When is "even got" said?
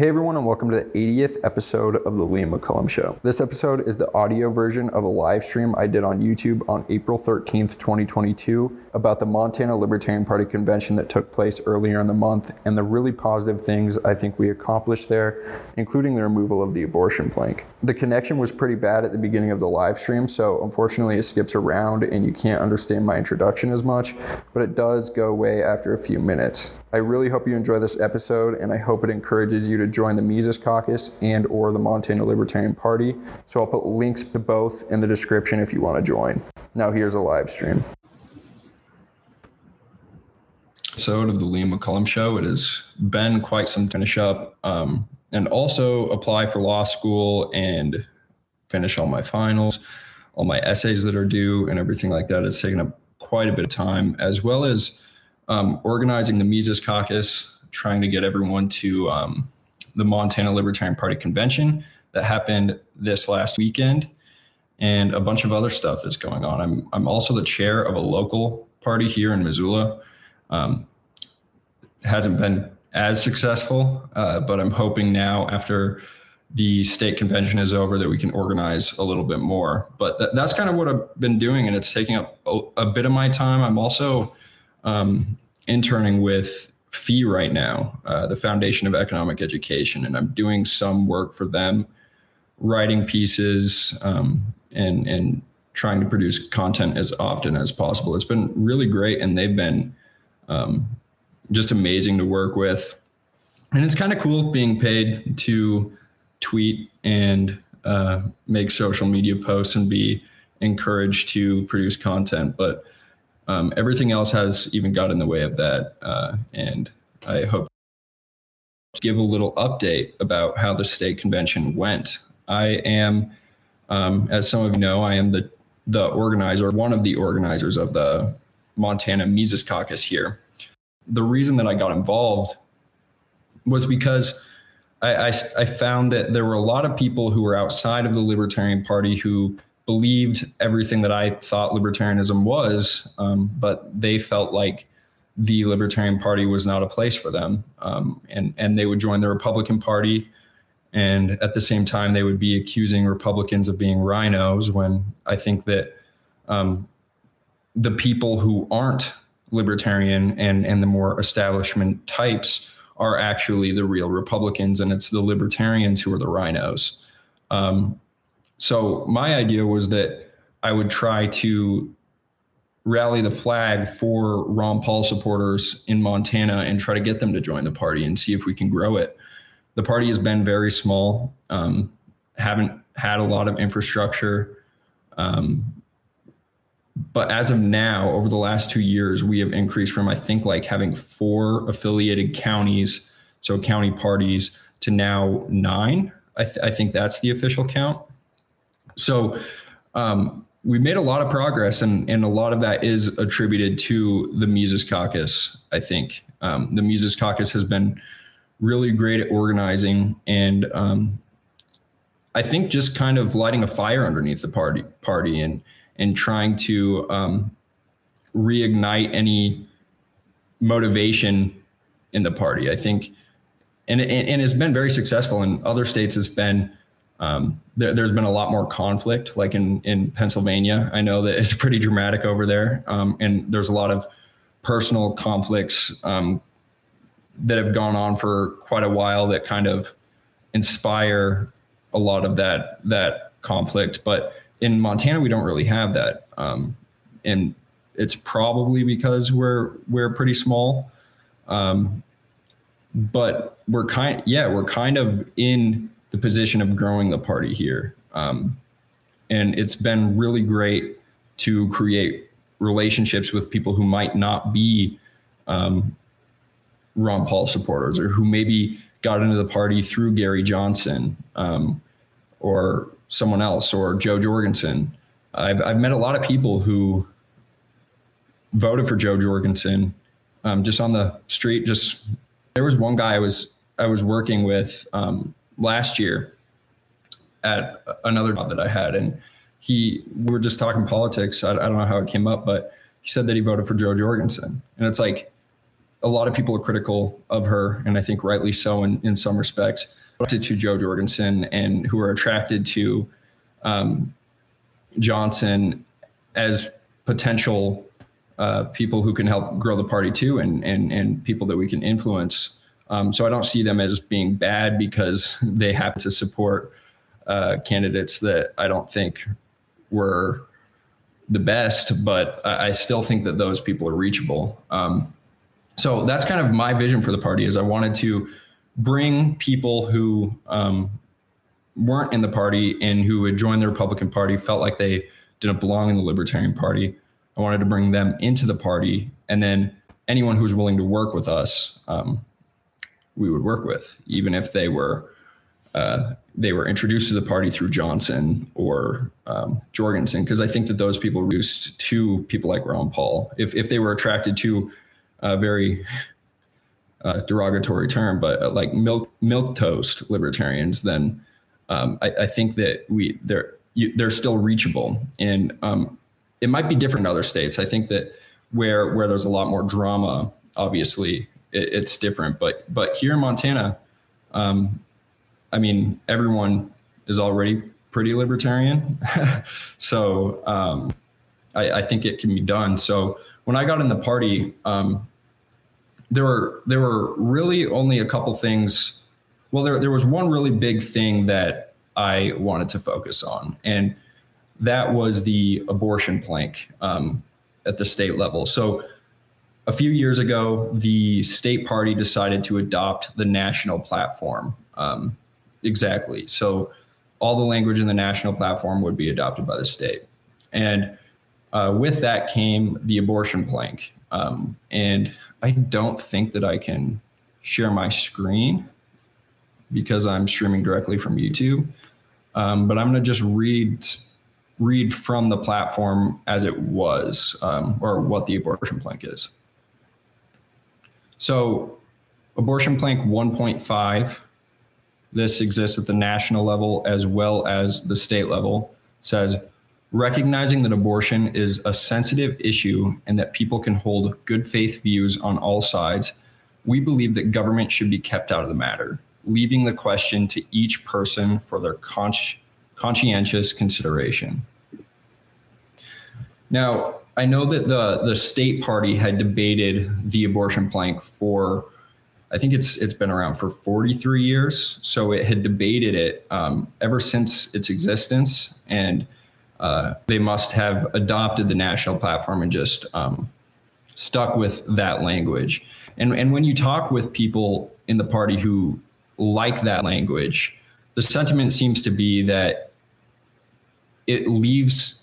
114.72-115.10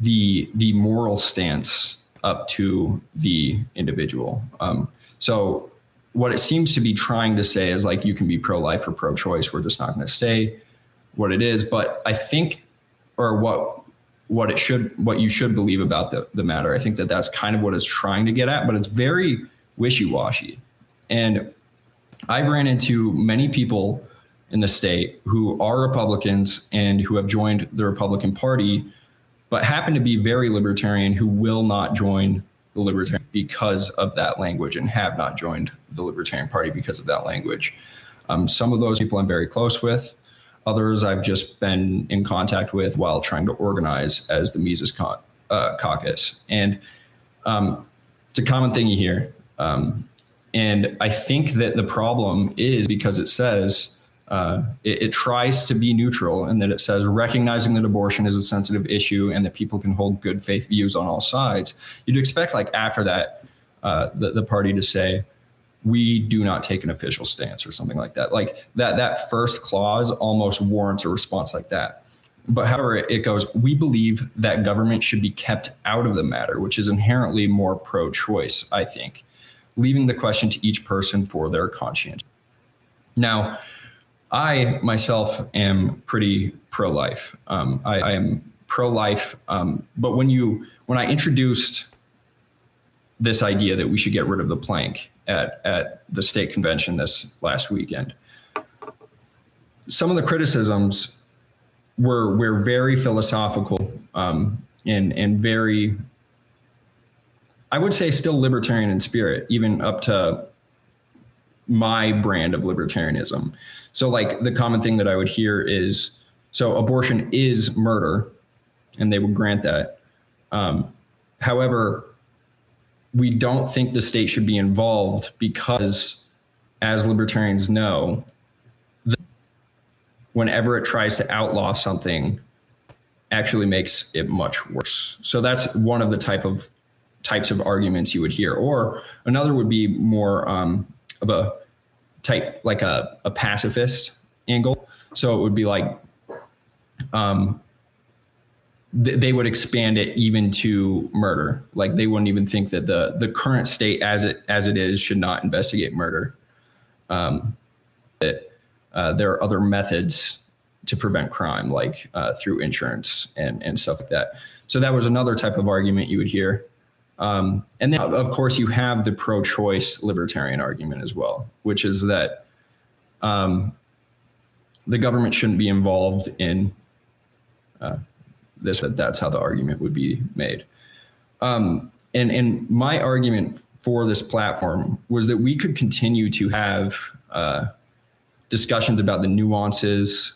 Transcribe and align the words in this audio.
the 0.00 0.50
the 0.54 0.72
moral 0.72 1.18
stance 1.18 1.98
up 2.24 2.48
to 2.48 3.00
the 3.14 3.58
individual. 3.74 4.42
Um, 4.60 4.88
so 5.18 5.70
what 6.12 6.32
it 6.32 6.38
seems 6.38 6.74
to 6.74 6.80
be 6.80 6.92
trying 6.92 7.36
to 7.36 7.44
say 7.44 7.70
is 7.70 7.84
like 7.84 8.04
you 8.04 8.14
can 8.14 8.26
be 8.26 8.38
pro-life 8.38 8.86
or 8.88 8.92
pro-choice. 8.92 9.52
We're 9.52 9.62
just 9.62 9.78
not 9.78 9.94
going 9.94 10.06
to 10.06 10.12
say 10.12 10.56
what 11.14 11.32
it 11.32 11.40
is, 11.40 11.64
but 11.64 12.02
I 12.04 12.14
think, 12.14 12.64
or 13.16 13.38
what 13.38 13.82
what 14.28 14.50
it 14.50 14.58
should 14.58 14.96
what 15.04 15.20
you 15.20 15.28
should 15.28 15.54
believe 15.54 15.80
about 15.80 16.10
the, 16.10 16.26
the 16.34 16.44
matter. 16.44 16.74
I 16.74 16.78
think 16.78 16.96
that 16.96 17.08
that's 17.08 17.28
kind 17.28 17.56
of 17.56 17.62
what 17.62 17.74
it's 17.74 17.84
trying 17.84 18.26
to 18.26 18.32
get 18.32 18.48
at, 18.48 18.66
but 18.66 18.76
it's 18.76 18.86
very 18.86 19.40
wishy-washy. 19.76 20.60
And 21.08 21.52
I 22.28 22.42
ran 22.42 22.66
into 22.66 23.12
many 23.12 23.48
people 23.48 24.06
in 24.50 24.60
the 24.60 24.68
state 24.68 25.20
who 25.24 25.60
are 25.60 25.80
Republicans 25.80 26.68
and 26.72 27.00
who 27.00 27.16
have 27.16 27.26
joined 27.26 27.68
the 27.72 27.84
Republican 27.84 28.34
Party, 28.34 28.84
but 29.50 29.64
happen 29.64 29.92
to 29.94 30.00
be 30.00 30.16
very 30.16 30.48
libertarian 30.48 31.12
who 31.12 31.26
will 31.26 31.62
not 31.62 31.94
join 31.94 32.42
the 32.74 32.80
Libertarian 32.80 33.26
because 33.32 33.90
of 33.90 34.14
that 34.14 34.38
language 34.38 34.76
and 34.76 34.88
have 34.88 35.18
not 35.18 35.36
joined 35.36 35.72
the 35.92 36.02
Libertarian 36.02 36.48
Party 36.48 36.70
because 36.70 36.98
of 36.98 37.06
that 37.06 37.26
language. 37.26 37.74
Um, 38.28 38.46
some 38.46 38.72
of 38.72 38.80
those 38.80 38.98
people 38.98 39.18
I'm 39.18 39.26
very 39.26 39.48
close 39.48 39.82
with. 39.82 40.14
Others 40.66 41.04
I've 41.04 41.22
just 41.22 41.58
been 41.58 42.06
in 42.10 42.22
contact 42.22 42.72
with 42.72 42.96
while 42.96 43.20
trying 43.20 43.44
to 43.46 43.52
organize 43.52 44.30
as 44.30 44.52
the 44.52 44.60
Mises 44.60 44.98
uh, 45.50 45.76
caucus. 45.78 46.36
And 46.48 46.78
um, 47.44 47.86
it's 48.30 48.38
a 48.38 48.44
common 48.44 48.72
thing 48.72 48.86
you 48.86 48.96
hear. 48.96 49.34
Um, 49.58 50.08
and 50.54 50.96
I 51.00 51.08
think 51.08 51.52
that 51.52 51.76
the 51.76 51.82
problem 51.82 52.54
is 52.56 52.86
because 52.86 53.18
it 53.18 53.26
says 53.26 53.96
uh, 54.30 54.62
it, 54.84 55.02
it, 55.02 55.12
tries 55.12 55.64
to 55.64 55.74
be 55.74 55.92
neutral 55.92 56.44
and 56.44 56.62
that 56.62 56.70
it 56.70 56.80
says 56.80 57.04
recognizing 57.04 57.74
that 57.74 57.84
abortion 57.84 58.26
is 58.26 58.36
a 58.36 58.42
sensitive 58.42 58.86
issue 58.86 59.32
and 59.32 59.44
that 59.44 59.54
people 59.54 59.80
can 59.80 59.92
hold 59.92 60.20
good 60.20 60.42
faith 60.42 60.68
views 60.68 60.94
on 60.94 61.04
all 61.06 61.20
sides. 61.20 61.74
You'd 62.06 62.16
expect, 62.16 62.54
like, 62.54 62.72
after 62.72 63.02
that, 63.02 63.44
uh, 63.82 64.10
the, 64.14 64.30
the 64.30 64.44
party 64.44 64.72
to 64.72 64.82
say, 64.82 65.24
we 65.84 66.20
do 66.20 66.44
not 66.44 66.62
take 66.62 66.84
an 66.84 66.90
official 66.90 67.24
stance 67.24 67.66
or 67.66 67.72
something 67.72 67.96
like 67.96 68.14
that. 68.14 68.32
Like 68.32 68.64
that, 68.76 68.96
that 68.98 69.30
first 69.30 69.62
clause 69.62 70.10
almost 70.10 70.60
warrants 70.60 71.04
a 71.04 71.08
response 71.08 71.52
like 71.52 71.70
that. 71.70 72.04
But 72.48 72.66
however, 72.66 72.96
it 72.96 73.24
goes, 73.24 73.52
we 73.54 73.74
believe 73.74 74.30
that 74.36 74.62
government 74.64 75.02
should 75.02 75.22
be 75.22 75.30
kept 75.30 75.70
out 75.84 76.06
of 76.06 76.14
the 76.14 76.22
matter, 76.22 76.60
which 76.60 76.78
is 76.78 76.88
inherently 76.88 77.46
more 77.46 77.76
pro 77.76 78.10
choice, 78.10 78.66
I 78.70 78.84
think, 78.84 79.24
leaving 79.76 80.06
the 80.06 80.14
question 80.14 80.50
to 80.50 80.66
each 80.66 80.84
person 80.84 81.26
for 81.26 81.48
their 81.48 81.68
conscience. 81.68 82.22
Now, 83.16 83.58
I 84.32 84.78
myself 84.82 85.40
am 85.54 86.02
pretty 86.06 86.50
pro 86.70 86.90
life. 86.90 87.36
Um, 87.48 87.80
I, 87.84 88.00
I, 88.00 88.12
am 88.12 88.52
pro 88.68 88.88
life. 88.88 89.36
Um, 89.48 89.86
but 89.96 90.12
when 90.12 90.30
you 90.30 90.66
when 90.86 90.98
I 90.98 91.06
introduced 91.10 91.86
this 93.18 93.42
idea 93.42 93.76
that 93.76 93.88
we 93.88 93.98
should 93.98 94.12
get 94.12 94.26
rid 94.26 94.40
of 94.40 94.48
the 94.48 94.56
plank 94.56 95.10
at 95.26 95.60
at 95.64 96.04
the 96.08 96.22
state 96.22 96.52
convention 96.52 96.96
this 96.96 97.34
last 97.42 97.70
weekend, 97.70 98.14
some 99.88 100.10
of 100.10 100.16
the 100.16 100.22
criticisms 100.22 101.18
were 101.98 102.36
were 102.36 102.60
very 102.60 102.96
philosophical 102.96 103.92
um, 104.14 104.64
and 104.86 105.12
and 105.12 105.40
very 105.40 105.96
I 107.72 107.78
would 107.78 107.94
say 107.94 108.10
still 108.10 108.38
libertarian 108.38 108.90
in 108.90 109.00
spirit, 109.00 109.46
even 109.48 109.80
up 109.80 110.00
to 110.02 110.46
my 111.70 112.12
brand 112.12 112.52
of 112.52 112.62
libertarianism. 112.62 113.52
So, 113.92 114.08
like 114.08 114.40
the 114.40 114.52
common 114.52 114.82
thing 114.82 114.98
that 114.98 115.08
I 115.08 115.16
would 115.16 115.28
hear 115.28 115.62
is 115.62 116.18
so 116.50 116.76
abortion 116.76 117.28
is 117.32 117.76
murder, 117.76 118.30
and 118.98 119.12
they 119.12 119.18
would 119.18 119.34
grant 119.34 119.62
that. 119.62 120.00
Um, 120.52 120.92
however, 121.40 122.04
we 123.14 123.30
don't 123.30 123.72
think 123.72 123.92
the 123.92 124.02
state 124.02 124.26
should 124.26 124.46
be 124.46 124.58
involved 124.58 125.32
because, 125.38 126.26
as 126.82 127.06
libertarians 127.06 127.70
know, 127.70 128.24
whenever 130.32 130.76
it 130.76 130.84
tries 130.84 131.16
to 131.16 131.32
outlaw 131.32 131.72
something, 131.72 132.40
actually 133.32 133.66
makes 133.66 134.12
it 134.14 134.28
much 134.28 134.68
worse. 134.70 135.18
So 135.22 135.40
that's 135.40 135.72
one 135.76 136.02
of 136.02 136.10
the 136.10 136.16
type 136.16 136.44
of 136.44 136.68
types 137.22 137.50
of 137.50 137.60
arguments 137.60 138.14
you 138.14 138.20
would 138.22 138.32
hear. 138.32 138.54
Or 138.54 139.02
another 139.24 139.54
would 139.54 139.68
be 139.68 139.86
more 139.86 140.48
um, 140.48 140.86
of 141.20 141.30
a 141.30 141.52
type 142.22 142.60
like 142.64 142.82
a, 142.82 143.18
a 143.24 143.30
pacifist 143.30 144.12
angle. 144.48 144.88
So 145.14 145.38
it 145.38 145.42
would 145.42 145.54
be 145.54 145.64
like 145.64 145.98
um, 147.12 147.60
th- 149.04 149.18
they 149.18 149.32
would 149.32 149.46
expand 149.46 149.98
it 149.98 150.16
even 150.16 150.50
to 150.50 151.08
murder. 151.12 151.64
Like 151.74 151.96
they 151.96 152.06
wouldn't 152.06 152.28
even 152.28 152.46
think 152.46 152.70
that 152.70 152.86
the 152.86 153.16
the 153.18 153.28
current 153.28 153.68
state 153.68 154.02
as 154.02 154.24
it 154.24 154.42
as 154.48 154.68
it 154.68 154.76
is 154.76 155.00
should 155.00 155.18
not 155.18 155.44
investigate 155.44 155.92
murder. 155.92 156.36
Um, 157.08 157.56
that 158.20 158.50
uh, 158.92 159.12
there 159.12 159.30
are 159.32 159.42
other 159.42 159.60
methods 159.60 160.46
to 160.86 160.96
prevent 160.96 161.30
crime, 161.30 161.70
like 161.70 162.08
uh, 162.14 162.32
through 162.34 162.60
insurance 162.60 163.32
and 163.36 163.62
and 163.62 163.78
stuff 163.78 164.00
like 164.00 164.10
that. 164.10 164.32
So 164.66 164.78
that 164.80 164.92
was 164.92 165.06
another 165.06 165.34
type 165.34 165.56
of 165.56 165.68
argument 165.68 166.08
you 166.08 166.18
would 166.18 166.28
hear. 166.28 166.66
Um, 167.20 167.66
and 167.80 167.92
then, 167.92 168.00
of 168.00 168.30
course, 168.30 168.58
you 168.58 168.66
have 168.68 169.04
the 169.04 169.12
pro-choice 169.12 170.02
libertarian 170.02 170.60
argument 170.60 171.02
as 171.02 171.14
well, 171.14 171.48
which 171.62 171.84
is 171.84 172.06
that 172.06 172.46
um, 173.20 173.72
the 174.86 174.96
government 174.96 175.34
shouldn't 175.34 175.58
be 175.58 175.68
involved 175.68 176.30
in 176.38 176.74
uh, 177.82 177.98
this. 178.56 178.80
But 178.80 178.96
that's 178.96 179.18
how 179.18 179.28
the 179.28 179.38
argument 179.38 179.82
would 179.82 179.92
be 179.92 180.22
made. 180.34 180.64
Um, 181.42 181.92
and 182.14 182.30
and 182.32 182.68
my 182.70 182.98
argument 182.98 183.62
for 183.82 184.06
this 184.06 184.22
platform 184.22 184.98
was 185.10 185.26
that 185.26 185.36
we 185.36 185.56
could 185.56 185.76
continue 185.76 186.30
to 186.30 186.48
have 186.48 186.96
uh, 187.30 187.66
discussions 188.48 188.98
about 188.98 189.20
the 189.20 189.28
nuances 189.28 190.34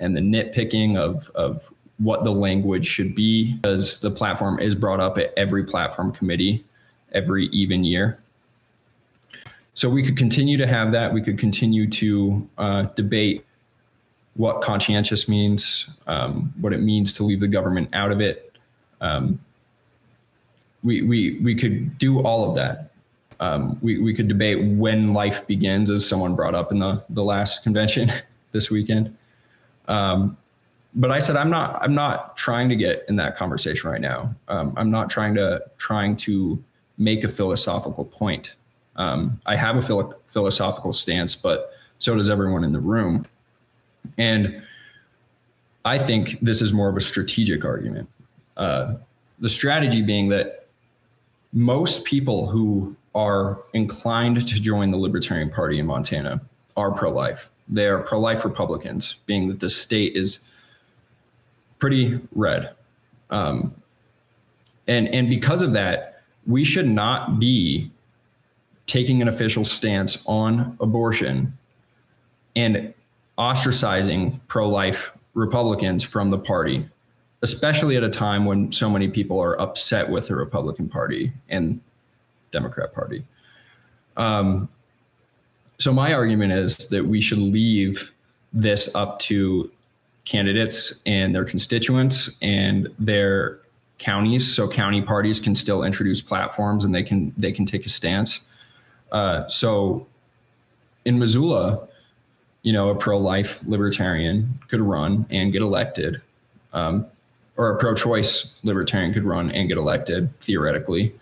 and 0.00 0.16
the 0.16 0.20
nitpicking 0.20 0.96
of 0.96 1.30
of 1.36 1.72
what 1.98 2.24
the 2.24 2.30
language 2.30 2.86
should 2.86 3.14
be 3.14 3.54
because 3.54 4.00
the 4.00 4.10
platform 4.10 4.58
is 4.58 4.74
brought 4.74 5.00
up 5.00 5.16
at 5.18 5.32
every 5.36 5.64
platform 5.64 6.12
committee 6.12 6.64
every 7.12 7.46
even 7.46 7.84
year. 7.84 8.20
So 9.74 9.88
we 9.88 10.02
could 10.02 10.16
continue 10.16 10.56
to 10.58 10.66
have 10.66 10.92
that. 10.92 11.12
We 11.12 11.22
could 11.22 11.38
continue 11.38 11.88
to 11.90 12.48
uh, 12.56 12.82
debate 12.94 13.44
what 14.34 14.60
conscientious 14.60 15.28
means, 15.28 15.88
um, 16.06 16.52
what 16.60 16.72
it 16.72 16.80
means 16.80 17.14
to 17.14 17.24
leave 17.24 17.40
the 17.40 17.48
government 17.48 17.94
out 17.94 18.12
of 18.12 18.20
it. 18.20 18.52
Um, 19.00 19.40
we, 20.82 21.02
we, 21.02 21.40
we 21.40 21.54
could 21.54 21.98
do 21.98 22.20
all 22.20 22.48
of 22.48 22.54
that. 22.56 22.90
Um, 23.40 23.78
we, 23.82 23.98
we 23.98 24.14
could 24.14 24.28
debate 24.28 24.62
when 24.62 25.12
life 25.12 25.46
begins, 25.46 25.90
as 25.90 26.06
someone 26.06 26.34
brought 26.34 26.54
up 26.54 26.72
in 26.72 26.78
the, 26.78 27.04
the 27.10 27.24
last 27.24 27.62
convention 27.62 28.10
this 28.52 28.70
weekend. 28.70 29.16
Um, 29.88 30.36
but 30.96 31.10
I 31.10 31.18
said 31.18 31.36
I'm 31.36 31.50
not 31.50 31.80
I'm 31.82 31.94
not 31.94 32.36
trying 32.36 32.68
to 32.70 32.76
get 32.76 33.04
in 33.08 33.16
that 33.16 33.36
conversation 33.36 33.88
right 33.90 34.00
now. 34.00 34.34
Um, 34.48 34.72
I'm 34.76 34.90
not 34.90 35.10
trying 35.10 35.34
to 35.34 35.62
trying 35.76 36.16
to 36.16 36.62
make 36.98 37.22
a 37.22 37.28
philosophical 37.28 38.06
point. 38.06 38.54
Um, 38.96 39.38
I 39.44 39.56
have 39.56 39.76
a 39.76 39.82
philo- 39.82 40.14
philosophical 40.26 40.94
stance, 40.94 41.34
but 41.34 41.74
so 41.98 42.16
does 42.16 42.30
everyone 42.30 42.64
in 42.64 42.72
the 42.72 42.80
room. 42.80 43.26
And 44.16 44.62
I 45.84 45.98
think 45.98 46.40
this 46.40 46.62
is 46.62 46.72
more 46.72 46.88
of 46.88 46.96
a 46.96 47.00
strategic 47.02 47.64
argument. 47.64 48.08
Uh, 48.56 48.94
the 49.38 49.50
strategy 49.50 50.00
being 50.00 50.30
that 50.30 50.66
most 51.52 52.06
people 52.06 52.46
who 52.48 52.96
are 53.14 53.62
inclined 53.74 54.46
to 54.48 54.62
join 54.62 54.90
the 54.90 54.96
Libertarian 54.96 55.50
Party 55.50 55.78
in 55.78 55.86
Montana 55.86 56.40
are 56.76 56.90
pro 56.90 57.10
life. 57.10 57.50
They 57.68 57.86
are 57.86 57.98
pro 57.98 58.18
life 58.18 58.44
Republicans, 58.44 59.16
being 59.26 59.48
that 59.48 59.60
the 59.60 59.70
state 59.70 60.16
is 60.16 60.40
pretty 61.78 62.20
red. 62.34 62.70
Um, 63.30 63.74
and 64.86 65.08
and 65.08 65.28
because 65.28 65.62
of 65.62 65.72
that, 65.72 66.22
we 66.46 66.64
should 66.64 66.88
not 66.88 67.38
be 67.38 67.90
taking 68.86 69.20
an 69.20 69.28
official 69.28 69.64
stance 69.64 70.22
on 70.26 70.76
abortion 70.80 71.56
and 72.54 72.94
ostracizing 73.36 74.40
pro-life 74.46 75.12
Republicans 75.34 76.02
from 76.02 76.30
the 76.30 76.38
party, 76.38 76.88
especially 77.42 77.96
at 77.96 78.04
a 78.04 78.08
time 78.08 78.44
when 78.44 78.70
so 78.72 78.88
many 78.88 79.08
people 79.08 79.40
are 79.40 79.60
upset 79.60 80.08
with 80.08 80.28
the 80.28 80.36
Republican 80.36 80.88
Party 80.88 81.32
and 81.48 81.80
Democrat 82.52 82.94
Party. 82.94 83.24
Um, 84.16 84.68
so 85.78 85.92
my 85.92 86.14
argument 86.14 86.52
is 86.52 86.76
that 86.76 87.06
we 87.06 87.20
should 87.20 87.38
leave 87.38 88.14
this 88.52 88.94
up 88.94 89.18
to 89.18 89.70
candidates 90.26 91.00
and 91.06 91.34
their 91.34 91.44
constituents 91.44 92.30
and 92.42 92.88
their 92.98 93.60
counties. 93.98 94.54
So 94.54 94.68
county 94.68 95.00
parties 95.00 95.40
can 95.40 95.54
still 95.54 95.82
introduce 95.82 96.20
platforms 96.20 96.84
and 96.84 96.94
they 96.94 97.02
can 97.02 97.32
they 97.38 97.52
can 97.52 97.64
take 97.64 97.86
a 97.86 97.88
stance. 97.88 98.40
Uh, 99.10 99.48
so 99.48 100.06
in 101.06 101.18
Missoula, 101.18 101.88
you 102.62 102.72
know, 102.72 102.90
a 102.90 102.94
pro-life 102.94 103.62
libertarian 103.64 104.58
could 104.68 104.80
run 104.80 105.24
and 105.30 105.52
get 105.52 105.62
elected, 105.62 106.20
um, 106.72 107.06
or 107.56 107.70
a 107.70 107.78
pro-choice 107.78 108.52
libertarian 108.64 109.14
could 109.14 109.22
run 109.22 109.50
and 109.52 109.68
get 109.68 109.78
elected 109.78 110.28
theoretically, 110.40 111.14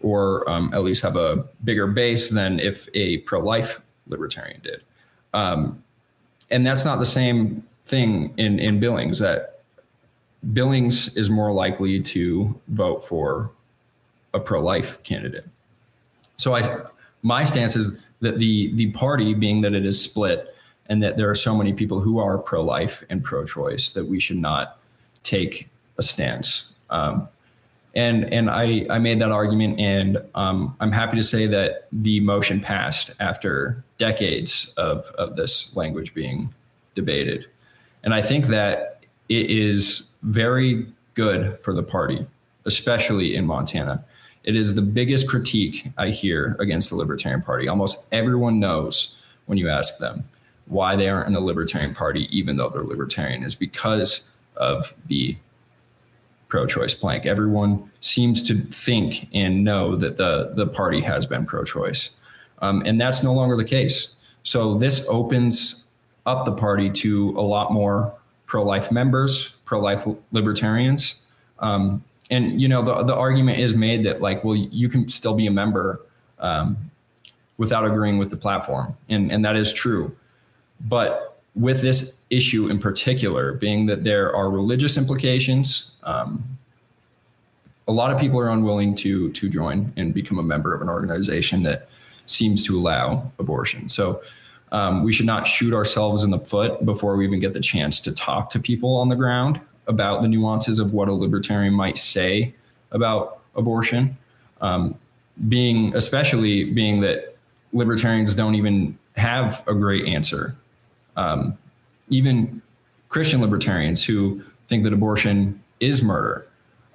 or 0.00 0.48
um, 0.50 0.72
at 0.72 0.82
least 0.82 1.02
have 1.02 1.14
a 1.14 1.44
bigger 1.62 1.86
base 1.86 2.30
than 2.30 2.58
if 2.58 2.88
a 2.94 3.18
pro-life 3.18 3.82
libertarian 4.06 4.60
did. 4.62 4.80
Um, 5.34 5.84
and 6.50 6.66
that's 6.66 6.86
not 6.86 6.98
the 6.98 7.06
same 7.06 7.62
thing 7.88 8.34
in 8.36 8.58
in 8.58 8.80
Billings 8.80 9.18
that 9.18 9.60
Billings 10.52 11.16
is 11.16 11.30
more 11.30 11.52
likely 11.52 12.00
to 12.00 12.58
vote 12.68 13.04
for 13.06 13.50
a 14.32 14.40
pro-life 14.40 15.02
candidate. 15.02 15.46
So 16.36 16.54
I 16.54 16.82
my 17.22 17.44
stance 17.44 17.74
is 17.76 17.98
that 18.20 18.38
the 18.38 18.72
the 18.74 18.90
party 18.92 19.34
being 19.34 19.62
that 19.62 19.74
it 19.74 19.86
is 19.86 20.00
split 20.00 20.54
and 20.86 21.02
that 21.02 21.16
there 21.16 21.28
are 21.28 21.34
so 21.34 21.56
many 21.56 21.72
people 21.72 22.00
who 22.00 22.18
are 22.18 22.38
pro-life 22.38 23.04
and 23.10 23.22
pro-choice 23.22 23.90
that 23.90 24.06
we 24.06 24.20
should 24.20 24.38
not 24.38 24.78
take 25.22 25.68
a 25.98 26.02
stance. 26.02 26.72
Um, 26.88 27.28
and 27.94 28.32
and 28.32 28.50
I 28.50 28.86
I 28.88 28.98
made 28.98 29.20
that 29.20 29.32
argument, 29.32 29.80
and 29.80 30.18
um, 30.34 30.76
I'm 30.80 30.92
happy 30.92 31.16
to 31.16 31.22
say 31.22 31.46
that 31.46 31.88
the 31.90 32.20
motion 32.20 32.60
passed 32.60 33.10
after 33.18 33.82
decades 33.98 34.72
of 34.76 35.06
of 35.18 35.36
this 35.36 35.74
language 35.74 36.14
being 36.14 36.54
debated. 36.94 37.46
And 38.08 38.14
I 38.14 38.22
think 38.22 38.46
that 38.46 39.04
it 39.28 39.50
is 39.50 40.06
very 40.22 40.86
good 41.12 41.58
for 41.58 41.74
the 41.74 41.82
party, 41.82 42.26
especially 42.64 43.36
in 43.36 43.44
Montana. 43.44 44.02
It 44.44 44.56
is 44.56 44.74
the 44.74 44.80
biggest 44.80 45.28
critique 45.28 45.86
I 45.98 46.08
hear 46.08 46.56
against 46.58 46.88
the 46.88 46.96
Libertarian 46.96 47.42
Party. 47.42 47.68
Almost 47.68 48.08
everyone 48.10 48.58
knows 48.60 49.14
when 49.44 49.58
you 49.58 49.68
ask 49.68 49.98
them 49.98 50.24
why 50.68 50.96
they 50.96 51.10
aren't 51.10 51.26
in 51.26 51.34
the 51.34 51.40
Libertarian 51.42 51.94
Party, 51.94 52.34
even 52.34 52.56
though 52.56 52.70
they're 52.70 52.82
Libertarian, 52.82 53.42
is 53.42 53.54
because 53.54 54.30
of 54.56 54.94
the 55.08 55.36
pro 56.48 56.66
choice 56.66 56.94
plank. 56.94 57.26
Everyone 57.26 57.90
seems 58.00 58.42
to 58.44 58.54
think 58.54 59.28
and 59.34 59.64
know 59.64 59.96
that 59.96 60.16
the, 60.16 60.52
the 60.54 60.66
party 60.66 61.02
has 61.02 61.26
been 61.26 61.44
pro 61.44 61.62
choice. 61.62 62.08
Um, 62.60 62.82
and 62.86 62.98
that's 62.98 63.22
no 63.22 63.34
longer 63.34 63.54
the 63.54 63.66
case. 63.66 64.14
So 64.44 64.78
this 64.78 65.06
opens 65.10 65.84
up 66.28 66.44
the 66.44 66.52
party 66.52 66.90
to 66.90 67.30
a 67.30 67.40
lot 67.40 67.72
more 67.72 68.14
pro-life 68.46 68.92
members, 68.92 69.54
pro-life 69.64 70.06
libertarians. 70.32 71.16
Um, 71.58 72.04
and 72.30 72.60
you 72.60 72.68
know, 72.68 72.82
the 72.82 73.02
the 73.04 73.14
argument 73.14 73.58
is 73.58 73.74
made 73.74 74.04
that 74.04 74.20
like, 74.20 74.44
well, 74.44 74.54
you 74.54 74.88
can 74.88 75.08
still 75.08 75.34
be 75.34 75.46
a 75.46 75.50
member 75.50 76.00
um, 76.38 76.90
without 77.56 77.84
agreeing 77.86 78.18
with 78.18 78.30
the 78.30 78.36
platform, 78.36 78.96
and 79.08 79.32
and 79.32 79.44
that 79.44 79.56
is 79.56 79.72
true. 79.72 80.14
But 80.80 81.40
with 81.54 81.80
this 81.80 82.22
issue 82.30 82.68
in 82.68 82.78
particular, 82.78 83.54
being 83.54 83.86
that 83.86 84.04
there 84.04 84.34
are 84.36 84.50
religious 84.50 84.96
implications, 84.96 85.90
um, 86.04 86.44
a 87.88 87.92
lot 87.92 88.12
of 88.12 88.20
people 88.20 88.38
are 88.38 88.50
unwilling 88.50 88.94
to 88.96 89.32
to 89.32 89.48
join 89.48 89.92
and 89.96 90.12
become 90.12 90.38
a 90.38 90.42
member 90.42 90.74
of 90.74 90.82
an 90.82 90.88
organization 90.88 91.62
that 91.62 91.88
seems 92.26 92.62
to 92.66 92.78
allow 92.78 93.32
abortion. 93.38 93.88
So 93.88 94.22
um, 94.72 95.02
we 95.02 95.12
should 95.12 95.26
not 95.26 95.46
shoot 95.46 95.74
ourselves 95.74 96.24
in 96.24 96.30
the 96.30 96.38
foot 96.38 96.84
before 96.84 97.16
we 97.16 97.24
even 97.24 97.40
get 97.40 97.52
the 97.52 97.60
chance 97.60 98.00
to 98.02 98.12
talk 98.12 98.50
to 98.50 98.58
people 98.58 98.96
on 98.96 99.08
the 99.08 99.16
ground 99.16 99.60
about 99.86 100.20
the 100.20 100.28
nuances 100.28 100.78
of 100.78 100.92
what 100.92 101.08
a 101.08 101.12
libertarian 101.12 101.72
might 101.72 101.96
say 101.96 102.54
about 102.90 103.40
abortion. 103.56 104.16
Um, 104.60 104.96
being 105.48 105.94
especially 105.94 106.64
being 106.64 107.00
that 107.00 107.36
libertarians 107.72 108.34
don't 108.34 108.54
even 108.54 108.98
have 109.16 109.66
a 109.68 109.74
great 109.74 110.06
answer. 110.06 110.56
Um, 111.16 111.56
even 112.08 112.62
Christian 113.08 113.40
libertarians 113.40 114.04
who 114.04 114.42
think 114.66 114.84
that 114.84 114.92
abortion 114.92 115.62
is 115.80 116.02
murder, 116.02 116.46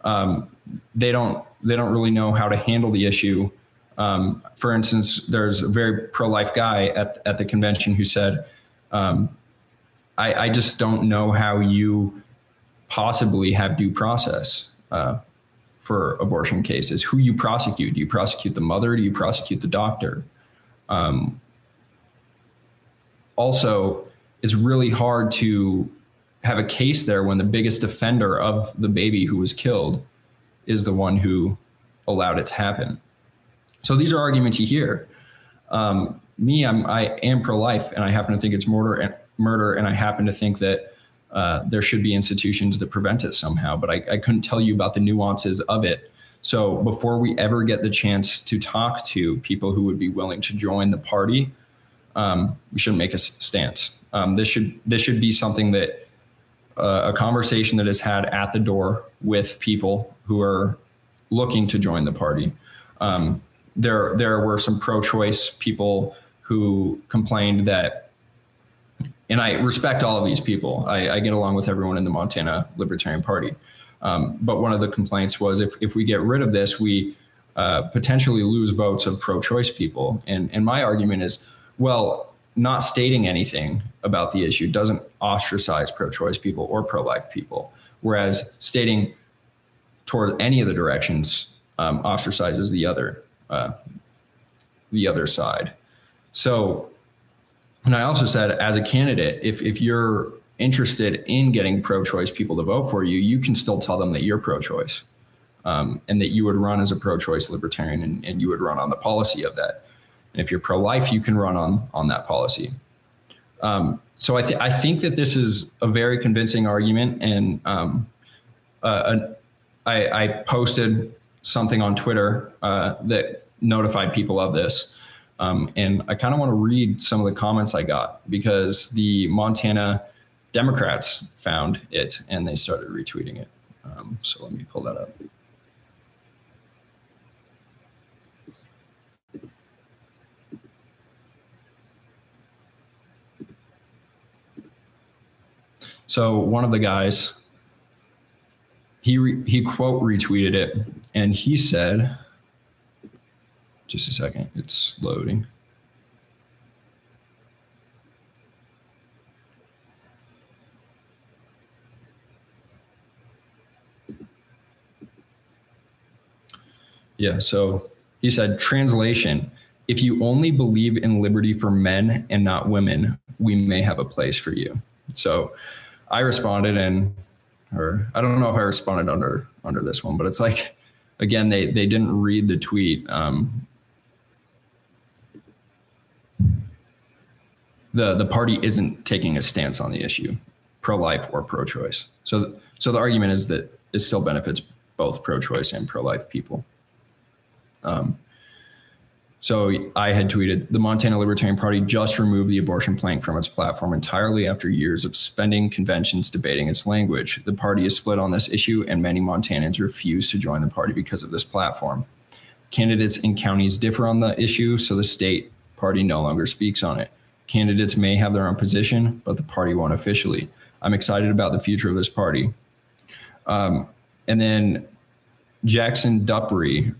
um, 0.04 0.50
they 0.94 1.12
don't 1.12 1.44
they 1.64 1.76
don't 1.76 1.92
really 1.92 2.12
know 2.12 2.34
how 2.34 2.50
to 2.50 2.58
handle 2.58 2.92
the 2.92 3.06
issue. 3.06 3.50
Um, 3.98 4.44
for 4.56 4.74
instance, 4.74 5.28
there's 5.28 5.62
a 5.62 5.68
very 5.68 6.08
pro-life 6.08 6.54
guy 6.54 6.88
at 6.88 7.20
at 7.26 7.38
the 7.38 7.46
convention 7.46 7.94
who 7.94 8.04
said, 8.04 8.46
um, 8.92 9.30
I, 10.18 10.34
"I 10.46 10.50
just 10.50 10.80
don't 10.80 11.08
know 11.08 11.32
how 11.32 11.60
you 11.60 12.22
possibly 12.90 13.54
have 13.54 13.78
due 13.78 13.92
process." 13.92 14.70
Uh, 14.92 15.20
for 15.84 16.14
abortion 16.22 16.64
cases, 16.64 17.04
who 17.04 17.18
you 17.18 17.34
prosecute. 17.34 17.94
Do 17.94 18.00
you 18.00 18.08
prosecute 18.08 18.56
the 18.56 18.62
mother? 18.62 18.96
Do 18.96 19.04
you 19.04 19.12
prosecute 19.12 19.60
the 19.60 19.68
doctor? 19.68 20.24
Um, 20.88 21.42
also, 23.36 24.08
it's 24.42 24.56
really 24.56 24.90
hard 24.90 25.30
to 25.32 25.92
have 26.46 26.58
a 26.58 26.64
case 26.64 27.06
there 27.06 27.24
when 27.24 27.38
the 27.38 27.44
biggest 27.44 27.82
defender 27.82 28.40
of 28.40 28.72
the 28.80 28.88
baby 28.88 29.26
who 29.26 29.36
was 29.36 29.52
killed 29.52 30.06
is 30.68 30.86
the 30.86 30.94
one 30.94 31.18
who 31.18 31.58
allowed 32.08 32.40
it 32.40 32.46
to 32.46 32.54
happen. 32.54 33.02
So 33.84 33.96
these 33.96 34.14
are 34.14 34.18
arguments 34.18 34.60
you 34.60 34.66
hear. 34.66 35.08
Um, 35.70 36.22
me, 36.38 36.66
I'm 36.66 36.86
I 36.88 37.18
am 37.22 37.42
pro-life, 37.42 37.92
and 37.92 38.04
I 38.04 38.10
happen 38.10 38.34
to 38.34 38.42
think 38.42 38.54
it's 38.54 38.68
murder 38.68 38.96
and 38.96 39.14
murder, 39.38 39.74
and 39.74 39.88
I 39.88 39.94
happen 39.94 40.26
to 40.26 40.32
think 40.32 40.60
that 40.60 40.94
uh, 41.32 41.64
there 41.68 41.82
should 41.82 42.02
be 42.02 42.14
institutions 42.14 42.80
that 42.80 42.88
prevent 42.88 43.24
it 43.24 43.34
somehow. 43.34 43.76
But 43.76 43.90
I, 43.90 44.04
I 44.12 44.18
couldn't 44.18 44.42
tell 44.42 44.62
you 44.62 44.74
about 44.74 44.94
the 44.94 45.00
nuances 45.00 45.60
of 45.62 45.84
it. 45.84 46.12
So 46.42 46.78
before 46.78 47.20
we 47.20 47.38
ever 47.38 47.64
get 47.64 47.82
the 47.82 47.90
chance 47.90 48.42
to 48.42 48.60
talk 48.60 49.06
to 49.06 49.38
people 49.38 49.72
who 49.72 49.84
would 49.84 49.98
be 49.98 50.10
willing 50.10 50.42
to 50.42 50.54
join 50.54 50.92
the 50.92 50.98
party, 50.98 51.52
um, 52.16 52.58
we 52.72 52.80
shouldn't 52.80 52.98
make 52.98 53.14
a 53.14 53.18
stance. 53.18 53.98
Um, 54.12 54.36
this 54.36 54.48
should 54.48 54.80
this 54.86 55.02
should 55.02 55.20
be 55.20 55.32
something 55.32 55.72
that 55.72 56.08
uh, 56.78 57.12
a 57.14 57.18
conversation 57.18 57.78
that 57.78 57.88
is 57.88 58.00
had 58.00 58.26
at 58.26 58.54
the 58.54 58.60
door 58.60 59.06
with 59.22 59.60
people 59.60 60.16
who 60.26 60.42
are 60.42 60.78
looking 61.30 61.68
to 61.68 61.80
join 61.80 62.06
the 62.06 62.12
party. 62.12 62.52
Um, 63.02 63.42
there 63.76 64.16
there 64.16 64.40
were 64.40 64.60
some 64.60 64.80
pro-choice 64.80 65.50
people 65.50 66.16
who 66.42 67.02
complained 67.10 67.68
that 67.68 68.12
and 69.30 69.42
I 69.42 69.54
respect 69.54 70.04
all 70.04 70.18
of 70.20 70.26
these 70.26 70.40
people. 70.40 70.86
I, 70.86 71.10
I, 71.10 71.20
get 71.20 71.34
along 71.34 71.56
with 71.56 71.68
everyone 71.68 71.98
in 71.98 72.04
the 72.04 72.10
Montana 72.10 72.68
Libertarian 72.78 73.24
Party. 73.24 73.56
Um, 74.02 74.38
but 74.42 74.62
one 74.62 74.74
of 74.74 74.82
the 74.82 74.90
complaints 74.90 75.40
was 75.40 75.60
if, 75.60 75.74
if 75.82 75.96
we 75.96 76.04
get 76.04 76.20
rid 76.20 76.42
of 76.42 76.52
this, 76.52 76.80
we 76.80 77.16
uh, 77.56 77.84
potentially 77.84 78.44
lose 78.44 78.72
votes 78.72 79.06
of 79.06 79.20
pro 79.20 79.42
choice 79.42 79.72
people. 79.72 80.22
And, 80.28 80.50
and 80.54 80.64
my 80.66 80.84
argument 80.84 81.24
is 81.24 81.48
well, 81.80 82.34
not 82.56 82.80
stating 82.80 83.28
anything 83.28 83.82
about 84.04 84.32
the 84.32 84.44
issue 84.46 84.70
doesn't 84.70 85.02
ostracize 85.22 85.92
pro 85.92 86.10
choice 86.10 86.38
people 86.38 86.68
or 86.70 86.84
pro 86.84 87.02
life 87.02 87.32
people, 87.32 87.74
whereas 88.02 88.56
stating 88.60 89.14
toward 90.06 90.40
any 90.42 90.62
of 90.62 90.68
the 90.68 90.74
directions 90.74 91.50
um, 91.80 92.04
ostracizes 92.04 92.70
the 92.70 92.86
other. 92.86 93.23
Uh, 93.50 93.74
the 94.92 95.08
other 95.08 95.28
side. 95.28 95.74
So 96.32 96.92
and 97.86 97.96
I 97.96 98.04
also 98.04 98.26
said, 98.26 98.52
as 98.52 98.78
a 98.78 98.82
candidate, 98.82 99.40
if 99.44 99.62
if 99.62 99.82
you're 99.82 100.32
interested 100.60 101.24
in 101.28 101.52
getting 101.52 101.82
pro-choice 101.82 102.32
people 102.32 102.56
to 102.56 102.64
vote 102.64 102.90
for 102.90 103.04
you, 103.04 103.20
you 103.20 103.40
can 103.40 103.56
still 103.56 103.80
tell 103.80 103.98
them 103.98 104.14
that 104.14 104.24
you're 104.24 104.38
pro-choice, 104.38 105.04
um, 105.66 106.00
and 106.08 106.22
that 106.22 106.30
you 106.30 106.46
would 106.46 106.56
run 106.56 106.80
as 106.80 106.92
a 106.92 106.96
pro-choice 106.96 107.50
libertarian, 107.50 108.02
and, 108.02 108.24
and 108.24 108.42
you 108.42 108.48
would 108.50 108.62
run 108.62 108.80
on 108.80 108.90
the 108.90 108.96
policy 108.96 109.44
of 109.44 109.56
that. 109.56 109.84
And 110.34 110.42
if 110.42 110.50
you're 110.50 110.60
pro-life, 110.60 111.12
you 111.12 111.20
can 111.20 111.38
run 111.38 111.58
on 111.58 111.88
on 111.94 112.08
that 112.08 112.26
policy. 112.26 112.72
Um, 113.62 114.02
so 114.20 114.38
I, 114.38 114.42
th- 114.42 114.60
I 114.60 114.70
think 114.70 115.02
that 115.02 115.16
this 115.16 115.36
is 115.36 115.72
a 115.82 115.88
very 115.88 116.18
convincing 116.18 116.66
argument, 116.68 117.22
and 117.22 117.60
um, 117.66 118.08
uh, 118.82 119.18
I, 119.86 120.24
I, 120.24 120.28
posted 120.46 121.14
something 121.44 121.82
on 121.82 121.96
Twitter 121.96 122.52
uh, 122.64 122.96
that 123.04 123.46
notified 123.62 124.14
people 124.14 124.40
of 124.40 124.54
this. 124.54 124.94
Um, 125.40 125.72
and 125.76 126.04
I 126.08 126.16
kind 126.16 126.34
of 126.34 126.40
want 126.40 126.50
to 126.50 126.56
read 126.56 127.02
some 127.02 127.20
of 127.20 127.26
the 127.26 127.34
comments 127.34 127.76
I 127.76 127.84
got 127.84 128.28
because 128.30 128.90
the 128.92 129.28
Montana 129.28 130.04
Democrats 130.52 131.32
found 131.36 131.82
it 131.92 132.22
and 132.30 132.48
they 132.48 132.56
started 132.56 132.90
retweeting 132.90 133.38
it. 133.38 133.48
Um, 133.84 134.18
so 134.22 134.44
let 134.44 134.54
me 134.54 134.66
pull 134.70 134.82
that 134.84 134.98
up. 134.98 135.10
So 146.08 146.38
one 146.38 146.64
of 146.64 146.70
the 146.70 146.78
guys, 146.80 147.34
he 149.02 149.18
re, 149.18 149.44
he 149.50 149.64
quote 149.64 150.04
retweeted 150.04 150.54
it, 150.54 150.78
and 151.14 151.34
he 151.34 151.58
said, 151.58 152.18
just 153.88 154.10
a 154.10 154.14
second, 154.14 154.50
it's 154.56 155.02
loading. 155.02 155.46
Yeah, 167.18 167.40
so 167.40 167.90
he 168.22 168.30
said, 168.30 168.60
translation 168.60 169.52
if 169.88 170.02
you 170.02 170.24
only 170.24 170.52
believe 170.52 170.98
in 170.98 171.22
liberty 171.22 171.54
for 171.54 171.70
men 171.70 172.26
and 172.30 172.44
not 172.44 172.70
women, 172.70 173.18
we 173.40 173.56
may 173.56 173.82
have 173.82 174.00
a 174.00 174.06
place 174.06 174.38
for 174.38 174.52
you. 174.54 174.82
So 175.14 175.54
I 176.10 176.20
responded 176.20 176.78
and 176.78 177.14
or 177.76 178.08
I 178.14 178.22
don't 178.22 178.40
know 178.40 178.50
if 178.50 178.56
I 178.56 178.62
responded 178.62 179.12
under 179.12 179.48
under 179.64 179.82
this 179.82 180.04
one, 180.04 180.18
but 180.18 180.28
it's 180.28 180.40
like 180.40 180.76
again, 181.24 181.50
they 181.50 181.68
they 181.68 181.88
didn't 181.88 182.22
read 182.22 182.48
the 182.48 182.58
tweet. 182.58 183.10
Um, 183.10 183.66
the 187.94 188.14
the 188.16 188.26
party 188.26 188.60
isn't 188.62 189.06
taking 189.06 189.38
a 189.38 189.42
stance 189.42 189.80
on 189.80 189.92
the 189.92 190.04
issue, 190.04 190.36
pro 190.82 190.98
life 190.98 191.28
or 191.32 191.42
pro 191.42 191.66
choice. 191.66 192.10
So 192.26 192.54
so 192.78 192.92
the 192.92 193.00
argument 193.00 193.32
is 193.32 193.48
that 193.48 193.72
it 193.94 194.00
still 194.00 194.22
benefits 194.22 194.62
both 194.98 195.24
pro 195.24 195.40
choice 195.40 195.74
and 195.74 195.88
pro 195.88 196.04
life 196.04 196.30
people. 196.30 196.66
Um, 197.84 198.20
so 199.44 199.74
I 199.98 200.14
had 200.14 200.30
tweeted 200.30 200.70
the 200.70 200.80
Montana 200.80 201.20
Libertarian 201.20 201.58
Party 201.58 201.82
just 201.82 202.18
removed 202.18 202.50
the 202.50 202.58
abortion 202.60 202.96
plank 202.96 203.26
from 203.26 203.38
its 203.38 203.50
platform 203.50 203.94
entirely 203.94 204.48
after 204.48 204.70
years 204.70 205.04
of 205.04 205.18
spending 205.18 205.70
conventions 205.70 206.32
debating 206.32 206.70
its 206.70 206.88
language. 206.88 207.44
The 207.44 207.52
party 207.52 207.86
is 207.86 207.98
split 207.98 208.20
on 208.20 208.32
this 208.32 208.50
issue, 208.50 208.86
and 208.88 209.02
many 209.02 209.20
Montanans 209.20 209.82
refuse 209.82 210.32
to 210.32 210.38
join 210.38 210.62
the 210.62 210.70
party 210.70 210.94
because 210.94 211.24
of 211.24 211.32
this 211.32 211.44
platform. 211.44 212.06
Candidates 212.72 213.18
in 213.18 213.36
counties 213.36 213.78
differ 213.78 214.08
on 214.08 214.22
the 214.22 214.42
issue, 214.42 214.78
so 214.78 214.96
the 214.96 215.04
state 215.04 215.52
party 215.76 216.04
no 216.04 216.22
longer 216.22 216.46
speaks 216.46 216.82
on 216.82 216.98
it. 216.98 217.12
Candidates 217.48 217.98
may 217.98 218.16
have 218.16 218.32
their 218.32 218.48
own 218.48 218.56
position, 218.56 219.22
but 219.26 219.36
the 219.36 219.44
party 219.44 219.74
won't 219.74 219.92
officially. 219.92 220.48
I'm 220.82 220.94
excited 220.94 221.30
about 221.30 221.52
the 221.52 221.60
future 221.60 221.90
of 221.90 221.96
this 221.96 222.08
party. 222.08 222.54
Um, 223.46 223.90
and 224.26 224.40
then 224.40 224.88
Jackson 225.66 226.22
Dupri 226.22 226.96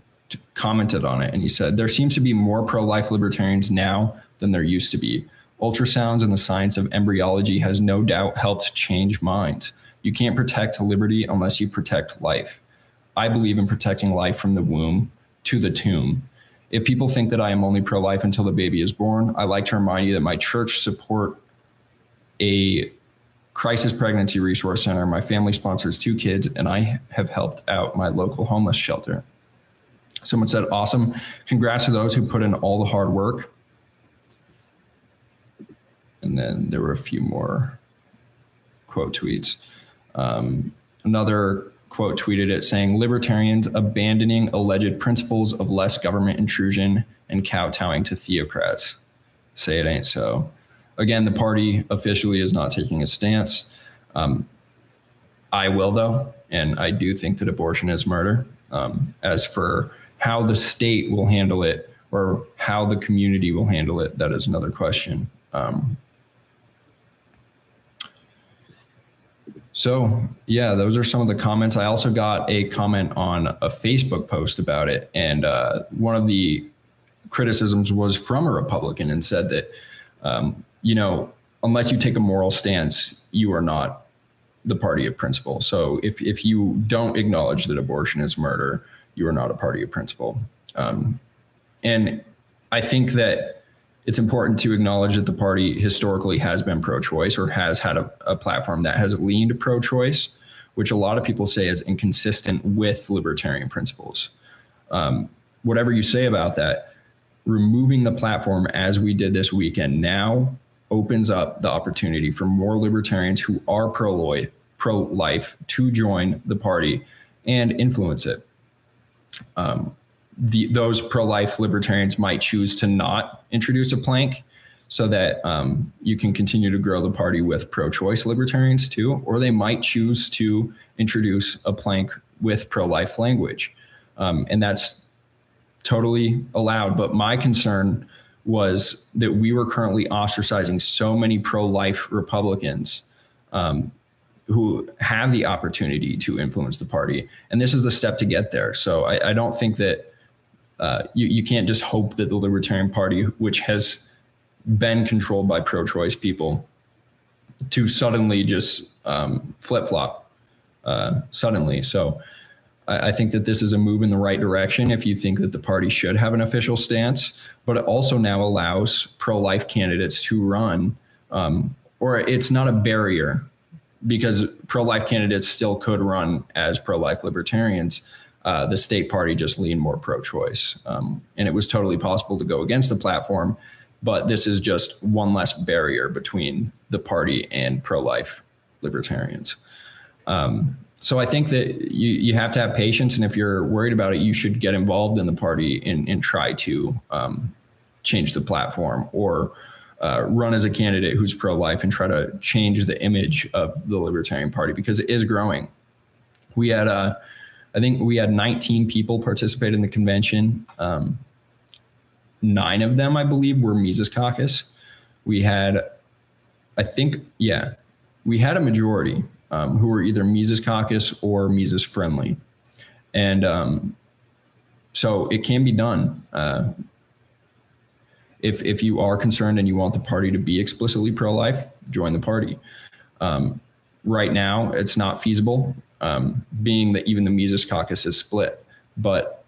commented 0.54 1.04
on 1.04 1.20
it 1.22 1.32
and 1.32 1.42
he 1.42 1.48
said, 1.48 1.76
There 1.76 1.88
seems 1.88 2.14
to 2.14 2.20
be 2.20 2.32
more 2.32 2.64
pro 2.64 2.84
life 2.84 3.10
libertarians 3.10 3.70
now 3.70 4.16
than 4.38 4.52
there 4.52 4.62
used 4.62 4.90
to 4.92 4.98
be. 4.98 5.26
Ultrasounds 5.60 6.22
and 6.22 6.32
the 6.32 6.38
science 6.38 6.76
of 6.76 6.92
embryology 6.92 7.60
has 7.60 7.80
no 7.80 8.02
doubt 8.02 8.38
helped 8.38 8.74
change 8.74 9.22
minds. 9.22 9.72
You 10.02 10.12
can't 10.12 10.36
protect 10.36 10.80
liberty 10.80 11.24
unless 11.24 11.60
you 11.60 11.68
protect 11.68 12.20
life. 12.20 12.60
I 13.16 13.28
believe 13.28 13.58
in 13.58 13.66
protecting 13.66 14.12
life 14.12 14.36
from 14.36 14.54
the 14.54 14.62
womb 14.62 15.12
to 15.44 15.58
the 15.58 15.70
tomb. 15.70 16.28
If 16.70 16.84
people 16.84 17.08
think 17.08 17.30
that 17.30 17.40
I 17.40 17.50
am 17.50 17.62
only 17.62 17.80
pro 17.80 18.00
life 18.00 18.24
until 18.24 18.44
the 18.44 18.52
baby 18.52 18.82
is 18.82 18.92
born, 18.92 19.32
I 19.36 19.44
like 19.44 19.64
to 19.66 19.76
remind 19.76 20.06
you 20.06 20.14
that 20.14 20.20
my 20.20 20.36
church 20.36 20.80
support 20.80 21.40
a 22.40 22.90
crisis 23.54 23.92
pregnancy 23.92 24.40
resource 24.40 24.82
center. 24.82 25.06
My 25.06 25.20
family 25.20 25.52
sponsors 25.52 25.98
two 25.98 26.16
kids, 26.16 26.48
and 26.48 26.68
I 26.68 27.00
have 27.10 27.30
helped 27.30 27.62
out 27.68 27.96
my 27.96 28.08
local 28.08 28.44
homeless 28.44 28.76
shelter. 28.76 29.22
Someone 30.24 30.48
said, 30.48 30.64
Awesome. 30.72 31.14
Congrats 31.46 31.84
to 31.86 31.90
those 31.90 32.14
who 32.14 32.26
put 32.26 32.42
in 32.42 32.54
all 32.54 32.78
the 32.78 32.90
hard 32.90 33.10
work. 33.10 33.52
And 36.22 36.38
then 36.38 36.70
there 36.70 36.80
were 36.80 36.92
a 36.92 36.96
few 36.96 37.20
more 37.20 37.78
quote 38.86 39.14
tweets. 39.14 39.56
Um, 40.14 40.72
another 41.04 41.70
quote 41.94 42.18
tweeted 42.18 42.50
it 42.50 42.64
saying 42.64 42.98
libertarians 42.98 43.68
abandoning 43.74 44.48
alleged 44.48 44.98
principles 44.98 45.52
of 45.52 45.70
less 45.70 45.96
government 45.96 46.40
intrusion 46.40 47.04
and 47.28 47.48
kowtowing 47.48 48.02
to 48.02 48.16
theocrats 48.16 48.96
say 49.54 49.78
it 49.78 49.86
ain't 49.86 50.04
so 50.04 50.50
again 50.98 51.24
the 51.24 51.30
party 51.30 51.84
officially 51.90 52.40
is 52.40 52.52
not 52.52 52.68
taking 52.68 53.00
a 53.00 53.06
stance 53.06 53.78
um, 54.16 54.48
i 55.52 55.68
will 55.68 55.92
though 55.92 56.34
and 56.50 56.80
i 56.80 56.90
do 56.90 57.14
think 57.16 57.38
that 57.38 57.48
abortion 57.48 57.88
is 57.88 58.08
murder 58.08 58.44
um, 58.72 59.14
as 59.22 59.46
for 59.46 59.92
how 60.24 60.40
the 60.40 60.56
state 60.56 61.10
will 61.10 61.26
handle 61.26 61.62
it 61.62 61.90
or 62.10 62.46
how 62.56 62.86
the 62.86 62.96
community 62.96 63.52
will 63.52 63.66
handle 63.66 64.00
it, 64.00 64.16
that 64.16 64.32
is 64.32 64.46
another 64.46 64.70
question. 64.70 65.28
Um, 65.52 65.98
so, 69.74 70.26
yeah, 70.46 70.74
those 70.74 70.96
are 70.96 71.04
some 71.04 71.20
of 71.20 71.26
the 71.26 71.34
comments. 71.34 71.76
I 71.76 71.84
also 71.84 72.10
got 72.10 72.48
a 72.48 72.64
comment 72.70 73.12
on 73.16 73.48
a 73.48 73.68
Facebook 73.68 74.26
post 74.26 74.58
about 74.58 74.88
it. 74.88 75.10
And 75.14 75.44
uh, 75.44 75.82
one 75.90 76.16
of 76.16 76.26
the 76.26 76.66
criticisms 77.28 77.92
was 77.92 78.16
from 78.16 78.46
a 78.46 78.50
Republican 78.50 79.10
and 79.10 79.22
said 79.22 79.50
that, 79.50 79.70
um, 80.22 80.64
you 80.80 80.94
know, 80.94 81.30
unless 81.62 81.92
you 81.92 81.98
take 81.98 82.16
a 82.16 82.20
moral 82.20 82.50
stance, 82.50 83.26
you 83.30 83.52
are 83.52 83.60
not 83.60 84.06
the 84.64 84.76
party 84.76 85.04
of 85.04 85.18
principle. 85.18 85.60
So 85.60 86.00
if, 86.02 86.22
if 86.22 86.46
you 86.46 86.82
don't 86.86 87.18
acknowledge 87.18 87.66
that 87.66 87.76
abortion 87.76 88.22
is 88.22 88.38
murder, 88.38 88.86
you 89.14 89.26
are 89.26 89.32
not 89.32 89.50
a 89.50 89.54
party 89.54 89.82
of 89.82 89.90
principle. 89.90 90.40
Um, 90.74 91.20
and 91.82 92.24
I 92.72 92.80
think 92.80 93.12
that 93.12 93.62
it's 94.06 94.18
important 94.18 94.58
to 94.60 94.72
acknowledge 94.72 95.14
that 95.14 95.26
the 95.26 95.32
party 95.32 95.78
historically 95.78 96.38
has 96.38 96.62
been 96.62 96.80
pro 96.80 97.00
choice 97.00 97.38
or 97.38 97.48
has 97.48 97.78
had 97.78 97.96
a, 97.96 98.12
a 98.26 98.36
platform 98.36 98.82
that 98.82 98.96
has 98.96 99.18
leaned 99.18 99.58
pro 99.60 99.80
choice, 99.80 100.28
which 100.74 100.90
a 100.90 100.96
lot 100.96 101.16
of 101.16 101.24
people 101.24 101.46
say 101.46 101.68
is 101.68 101.80
inconsistent 101.82 102.64
with 102.64 103.08
libertarian 103.08 103.68
principles. 103.68 104.30
Um, 104.90 105.30
whatever 105.62 105.92
you 105.92 106.02
say 106.02 106.26
about 106.26 106.56
that, 106.56 106.94
removing 107.46 108.04
the 108.04 108.12
platform 108.12 108.66
as 108.68 108.98
we 108.98 109.14
did 109.14 109.32
this 109.32 109.52
weekend 109.52 110.00
now 110.00 110.54
opens 110.90 111.30
up 111.30 111.62
the 111.62 111.68
opportunity 111.70 112.30
for 112.30 112.44
more 112.44 112.78
libertarians 112.78 113.40
who 113.40 113.62
are 113.66 113.88
pro 113.88 114.14
life 114.82 115.56
to 115.66 115.90
join 115.90 116.42
the 116.44 116.56
party 116.56 117.04
and 117.46 117.72
influence 117.72 118.26
it. 118.26 118.46
Um, 119.56 119.96
the, 120.36 120.66
those 120.66 121.00
pro-life 121.00 121.58
libertarians 121.58 122.18
might 122.18 122.40
choose 122.40 122.74
to 122.76 122.86
not 122.86 123.44
introduce 123.52 123.92
a 123.92 123.96
plank 123.96 124.42
so 124.88 125.06
that 125.08 125.44
um, 125.44 125.92
you 126.02 126.16
can 126.16 126.32
continue 126.32 126.70
to 126.70 126.78
grow 126.78 127.00
the 127.00 127.10
party 127.10 127.40
with 127.40 127.70
pro-choice 127.70 128.26
libertarians 128.26 128.88
too 128.88 129.22
or 129.24 129.38
they 129.38 129.50
might 129.50 129.82
choose 129.82 130.28
to 130.30 130.72
introduce 130.98 131.58
a 131.64 131.72
plank 131.72 132.12
with 132.40 132.68
pro-life 132.68 133.18
language. 133.18 133.74
Um, 134.16 134.46
and 134.50 134.62
that's 134.62 135.08
totally 135.82 136.44
allowed 136.54 136.96
but 136.96 137.14
my 137.14 137.36
concern 137.36 138.06
was 138.44 139.08
that 139.14 139.32
we 139.34 139.52
were 139.52 139.66
currently 139.66 140.06
ostracizing 140.06 140.80
so 140.80 141.16
many 141.16 141.38
pro-life 141.38 142.10
republicans 142.10 143.02
um, 143.52 143.92
who 144.46 144.88
have 145.00 145.32
the 145.32 145.46
opportunity 145.46 146.16
to 146.16 146.38
influence 146.38 146.78
the 146.78 146.84
party 146.84 147.28
and 147.50 147.60
this 147.60 147.72
is 147.74 147.82
the 147.82 147.90
step 147.90 148.18
to 148.18 148.24
get 148.24 148.52
there 148.52 148.74
so 148.74 149.04
I, 149.04 149.30
I 149.30 149.32
don't 149.32 149.58
think 149.58 149.76
that 149.76 150.14
uh, 150.78 151.04
you, 151.14 151.26
you 151.26 151.44
can't 151.44 151.66
just 151.66 151.82
hope 151.82 152.16
that 152.16 152.28
the 152.28 152.36
Libertarian 152.36 152.90
Party, 152.90 153.22
which 153.22 153.60
has 153.60 154.10
been 154.78 155.06
controlled 155.06 155.46
by 155.46 155.60
pro 155.60 155.86
choice 155.86 156.14
people, 156.14 156.66
to 157.70 157.86
suddenly 157.86 158.42
just 158.42 158.92
um, 159.06 159.54
flip 159.60 159.88
flop 159.88 160.30
uh, 160.84 161.20
suddenly. 161.30 161.82
So 161.82 162.20
I, 162.88 163.08
I, 163.08 163.12
think 163.12 163.32
that 163.32 163.44
this 163.44 163.62
is 163.62 163.72
a 163.72 163.78
move 163.78 164.02
in 164.02 164.10
the 164.10 164.16
right 164.16 164.40
direction 164.40 164.90
if 164.90 165.06
you 165.06 165.14
think 165.14 165.38
that 165.38 165.52
the 165.52 165.58
party 165.58 165.88
should 165.88 166.16
have 166.16 166.34
an 166.34 166.40
official 166.40 166.76
stance, 166.76 167.40
but 167.64 167.76
it 167.76 167.84
also 167.84 168.18
now 168.18 168.42
allows 168.42 169.06
pro 169.18 169.38
life 169.38 169.68
candidates 169.68 170.22
to 170.24 170.42
run, 170.42 170.96
um, 171.30 171.74
or 172.00 172.18
it's 172.18 172.50
not 172.50 172.68
a 172.68 172.72
barrier 172.72 173.44
because 174.06 174.44
pro 174.66 174.82
life 174.82 175.06
candidates 175.06 175.48
still 175.48 175.76
could 175.76 176.00
run 176.00 176.44
as 176.54 176.78
pro 176.78 176.96
life 176.96 177.24
libertarians 177.24 178.02
uh, 178.44 178.66
the 178.66 178.76
state 178.76 179.08
party 179.08 179.34
just 179.34 179.58
leaned 179.58 179.80
more 179.80 179.96
pro-choice, 179.96 180.78
um, 180.84 181.22
and 181.36 181.48
it 181.48 181.52
was 181.52 181.66
totally 181.66 181.96
possible 181.96 182.38
to 182.38 182.44
go 182.44 182.60
against 182.60 182.90
the 182.90 182.96
platform. 182.96 183.56
But 184.02 184.28
this 184.28 184.46
is 184.46 184.60
just 184.60 185.02
one 185.02 185.32
less 185.32 185.54
barrier 185.54 186.10
between 186.10 186.70
the 186.90 186.98
party 186.98 187.48
and 187.50 187.82
pro-life 187.82 188.42
libertarians. 188.82 189.56
Um, 190.26 190.76
so 191.00 191.18
I 191.18 191.24
think 191.24 191.48
that 191.48 191.90
you 191.90 192.10
you 192.10 192.34
have 192.34 192.52
to 192.52 192.60
have 192.60 192.76
patience, 192.76 193.16
and 193.16 193.24
if 193.24 193.34
you're 193.34 193.64
worried 193.64 193.94
about 193.94 194.14
it, 194.14 194.20
you 194.20 194.34
should 194.34 194.60
get 194.60 194.74
involved 194.74 195.18
in 195.18 195.24
the 195.24 195.32
party 195.32 195.82
and, 195.84 196.06
and 196.06 196.22
try 196.22 196.52
to 196.52 197.00
um, 197.10 197.54
change 198.02 198.34
the 198.34 198.42
platform 198.42 199.08
or 199.12 199.52
uh, 200.00 200.24
run 200.28 200.54
as 200.54 200.64
a 200.64 200.70
candidate 200.70 201.16
who's 201.16 201.32
pro-life 201.32 201.82
and 201.82 201.92
try 201.92 202.06
to 202.06 202.36
change 202.40 202.84
the 202.84 203.02
image 203.02 203.48
of 203.54 203.88
the 203.88 203.98
Libertarian 203.98 204.50
Party 204.50 204.72
because 204.72 205.00
it 205.00 205.08
is 205.08 205.24
growing. 205.24 205.68
We 206.56 206.68
had 206.68 206.88
I 207.74 207.80
think 207.80 208.00
we 208.00 208.16
had 208.16 208.32
19 208.32 208.86
people 208.86 209.20
participate 209.20 209.74
in 209.74 209.80
the 209.80 209.88
convention. 209.88 210.66
Um, 210.78 211.18
nine 212.40 212.82
of 212.82 212.96
them, 212.96 213.16
I 213.16 213.24
believe, 213.24 213.60
were 213.60 213.74
Mises 213.74 214.08
Caucus. 214.08 214.64
We 215.24 215.42
had, 215.42 215.82
I 216.78 216.84
think, 216.84 217.16
yeah, 217.38 217.74
we 218.24 218.38
had 218.38 218.56
a 218.56 218.60
majority 218.60 219.24
um, 219.50 219.78
who 219.78 219.88
were 219.88 220.02
either 220.02 220.22
Mises 220.22 220.60
Caucus 220.60 221.18
or 221.20 221.48
Mises 221.48 221.82
friendly. 221.82 222.36
And 223.12 223.44
um, 223.44 223.96
so 224.92 225.26
it 225.28 225.42
can 225.42 225.64
be 225.64 225.72
done. 225.72 226.24
Uh, 226.32 226.68
if, 228.44 228.62
if 228.62 228.82
you 228.82 229.00
are 229.00 229.16
concerned 229.16 229.58
and 229.58 229.66
you 229.66 229.74
want 229.74 229.94
the 229.94 230.00
party 230.00 230.30
to 230.30 230.36
be 230.36 230.60
explicitly 230.60 231.10
pro 231.10 231.34
life, 231.34 231.66
join 231.88 232.12
the 232.12 232.18
party. 232.18 232.58
Um, 233.22 233.58
right 234.04 234.32
now, 234.32 234.70
it's 234.72 234.98
not 234.98 235.22
feasible 235.22 235.74
um, 236.02 236.44
being 236.62 236.92
that 236.92 237.08
even 237.08 237.24
the 237.24 237.30
Mises 237.30 237.64
caucus 237.64 238.04
is 238.04 238.18
split. 238.18 238.62
But 238.98 239.42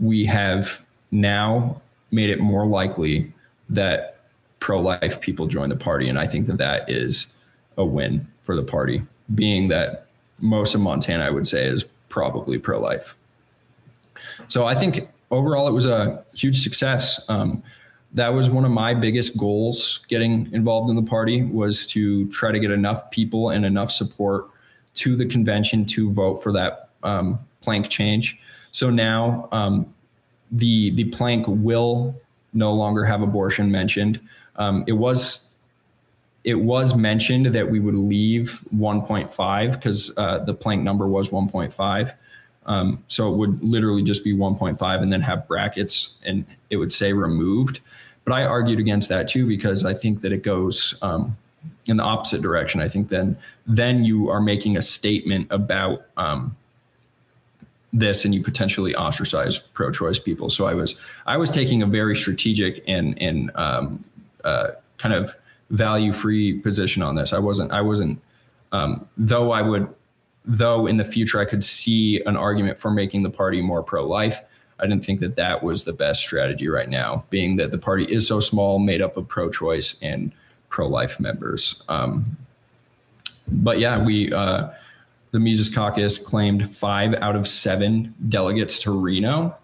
we 0.00 0.24
have 0.24 0.84
now 1.12 1.80
made 2.10 2.28
it 2.28 2.40
more 2.40 2.66
likely 2.66 3.32
that 3.68 4.18
pro 4.58 4.80
life 4.80 5.20
people 5.20 5.46
join 5.46 5.68
the 5.68 5.76
party. 5.76 6.08
And 6.08 6.18
I 6.18 6.26
think 6.26 6.48
that 6.48 6.58
that 6.58 6.90
is 6.90 7.28
a 7.78 7.84
win 7.84 8.26
for 8.42 8.56
the 8.56 8.64
party, 8.64 9.02
being 9.32 9.68
that 9.68 10.06
most 10.40 10.74
of 10.74 10.80
Montana, 10.80 11.24
I 11.24 11.30
would 11.30 11.46
say, 11.46 11.66
is 11.66 11.84
probably 12.08 12.58
pro 12.58 12.80
life. 12.80 13.14
So 14.48 14.64
I 14.64 14.74
think 14.74 15.08
overall 15.30 15.68
it 15.68 15.72
was 15.72 15.86
a 15.86 16.24
huge 16.34 16.62
success. 16.62 17.24
Um, 17.28 17.62
that 18.12 18.28
was 18.28 18.48
one 18.48 18.64
of 18.64 18.70
my 18.70 18.94
biggest 18.94 19.36
goals 19.36 20.00
getting 20.06 20.52
involved 20.52 20.88
in 20.88 20.96
the 20.96 21.02
party 21.02 21.42
was 21.42 21.84
to 21.88 22.28
try 22.28 22.52
to 22.52 22.60
get 22.60 22.70
enough 22.70 23.10
people 23.10 23.50
and 23.50 23.64
enough 23.64 23.90
support 23.90 24.48
to 24.94 25.16
the 25.16 25.26
convention 25.26 25.84
to 25.84 26.12
vote 26.12 26.36
for 26.42 26.52
that 26.52 26.90
um, 27.02 27.40
plank 27.60 27.88
change. 27.88 28.38
So 28.70 28.88
now 28.90 29.48
um, 29.50 29.92
the 30.50 30.90
the 30.92 31.04
plank 31.04 31.46
will 31.48 32.14
no 32.52 32.72
longer 32.72 33.04
have 33.04 33.20
abortion 33.20 33.70
mentioned. 33.70 34.20
Um, 34.56 34.84
it 34.86 34.92
was 34.92 35.50
it 36.44 36.54
was 36.54 36.94
mentioned 36.94 37.46
that 37.46 37.70
we 37.70 37.80
would 37.80 37.94
leave 37.94 38.60
1.5 38.74 39.72
because 39.72 40.16
uh, 40.18 40.38
the 40.40 40.52
plank 40.52 40.82
number 40.82 41.08
was 41.08 41.30
1.5. 41.30 42.14
Um, 42.66 43.02
so 43.08 43.32
it 43.32 43.36
would 43.36 43.62
literally 43.62 44.02
just 44.02 44.24
be 44.24 44.34
1.5 44.34 45.02
and 45.02 45.12
then 45.12 45.20
have 45.20 45.46
brackets 45.46 46.18
and 46.24 46.44
it 46.70 46.76
would 46.76 46.92
say 46.92 47.12
removed. 47.12 47.80
But 48.24 48.32
I 48.32 48.44
argued 48.44 48.78
against 48.78 49.08
that 49.10 49.28
too 49.28 49.46
because 49.46 49.84
I 49.84 49.94
think 49.94 50.22
that 50.22 50.32
it 50.32 50.42
goes 50.42 50.94
um, 51.02 51.36
in 51.86 51.98
the 51.98 52.02
opposite 52.02 52.40
direction. 52.40 52.80
I 52.80 52.88
think 52.88 53.08
then 53.08 53.36
then 53.66 54.04
you 54.04 54.28
are 54.30 54.40
making 54.40 54.76
a 54.76 54.82
statement 54.82 55.46
about 55.50 56.06
um, 56.16 56.56
this, 57.92 58.24
and 58.24 58.34
you 58.34 58.42
potentially 58.42 58.94
ostracize 58.94 59.58
pro-choice 59.58 60.18
people. 60.18 60.50
So 60.50 60.66
I 60.66 60.74
was 60.74 60.98
I 61.26 61.36
was 61.36 61.50
taking 61.50 61.82
a 61.82 61.86
very 61.86 62.16
strategic 62.16 62.82
and 62.86 63.20
and 63.20 63.50
um, 63.54 64.02
uh, 64.42 64.68
kind 64.98 65.14
of 65.14 65.34
value-free 65.70 66.60
position 66.60 67.02
on 67.02 67.14
this. 67.14 67.32
I 67.32 67.38
wasn't 67.38 67.72
I 67.72 67.82
wasn't 67.82 68.20
um, 68.72 69.06
though 69.16 69.52
I 69.52 69.62
would 69.62 69.88
though 70.44 70.86
in 70.86 70.96
the 70.96 71.04
future 71.04 71.40
I 71.40 71.44
could 71.44 71.64
see 71.64 72.22
an 72.26 72.36
argument 72.36 72.78
for 72.78 72.90
making 72.90 73.22
the 73.22 73.30
party 73.30 73.60
more 73.60 73.82
pro-life. 73.82 74.40
I 74.78 74.86
didn't 74.86 75.04
think 75.04 75.20
that 75.20 75.36
that 75.36 75.62
was 75.62 75.84
the 75.84 75.92
best 75.92 76.20
strategy 76.20 76.68
right 76.68 76.88
now, 76.88 77.24
being 77.30 77.56
that 77.56 77.70
the 77.70 77.78
party 77.78 78.04
is 78.04 78.26
so 78.26 78.40
small, 78.40 78.78
made 78.78 79.00
up 79.00 79.16
of 79.16 79.28
pro-choice 79.28 80.00
and 80.02 80.32
pro 80.68 80.88
life 80.88 81.20
members. 81.20 81.82
Um, 81.88 82.36
but 83.48 83.78
yeah, 83.78 84.02
we 84.02 84.32
uh, 84.32 84.70
the 85.30 85.38
Mises 85.38 85.72
Caucus 85.72 86.18
claimed 86.18 86.74
five 86.74 87.14
out 87.14 87.36
of 87.36 87.46
seven 87.46 88.14
delegates 88.28 88.78
to 88.80 88.90
Reno. 88.90 89.56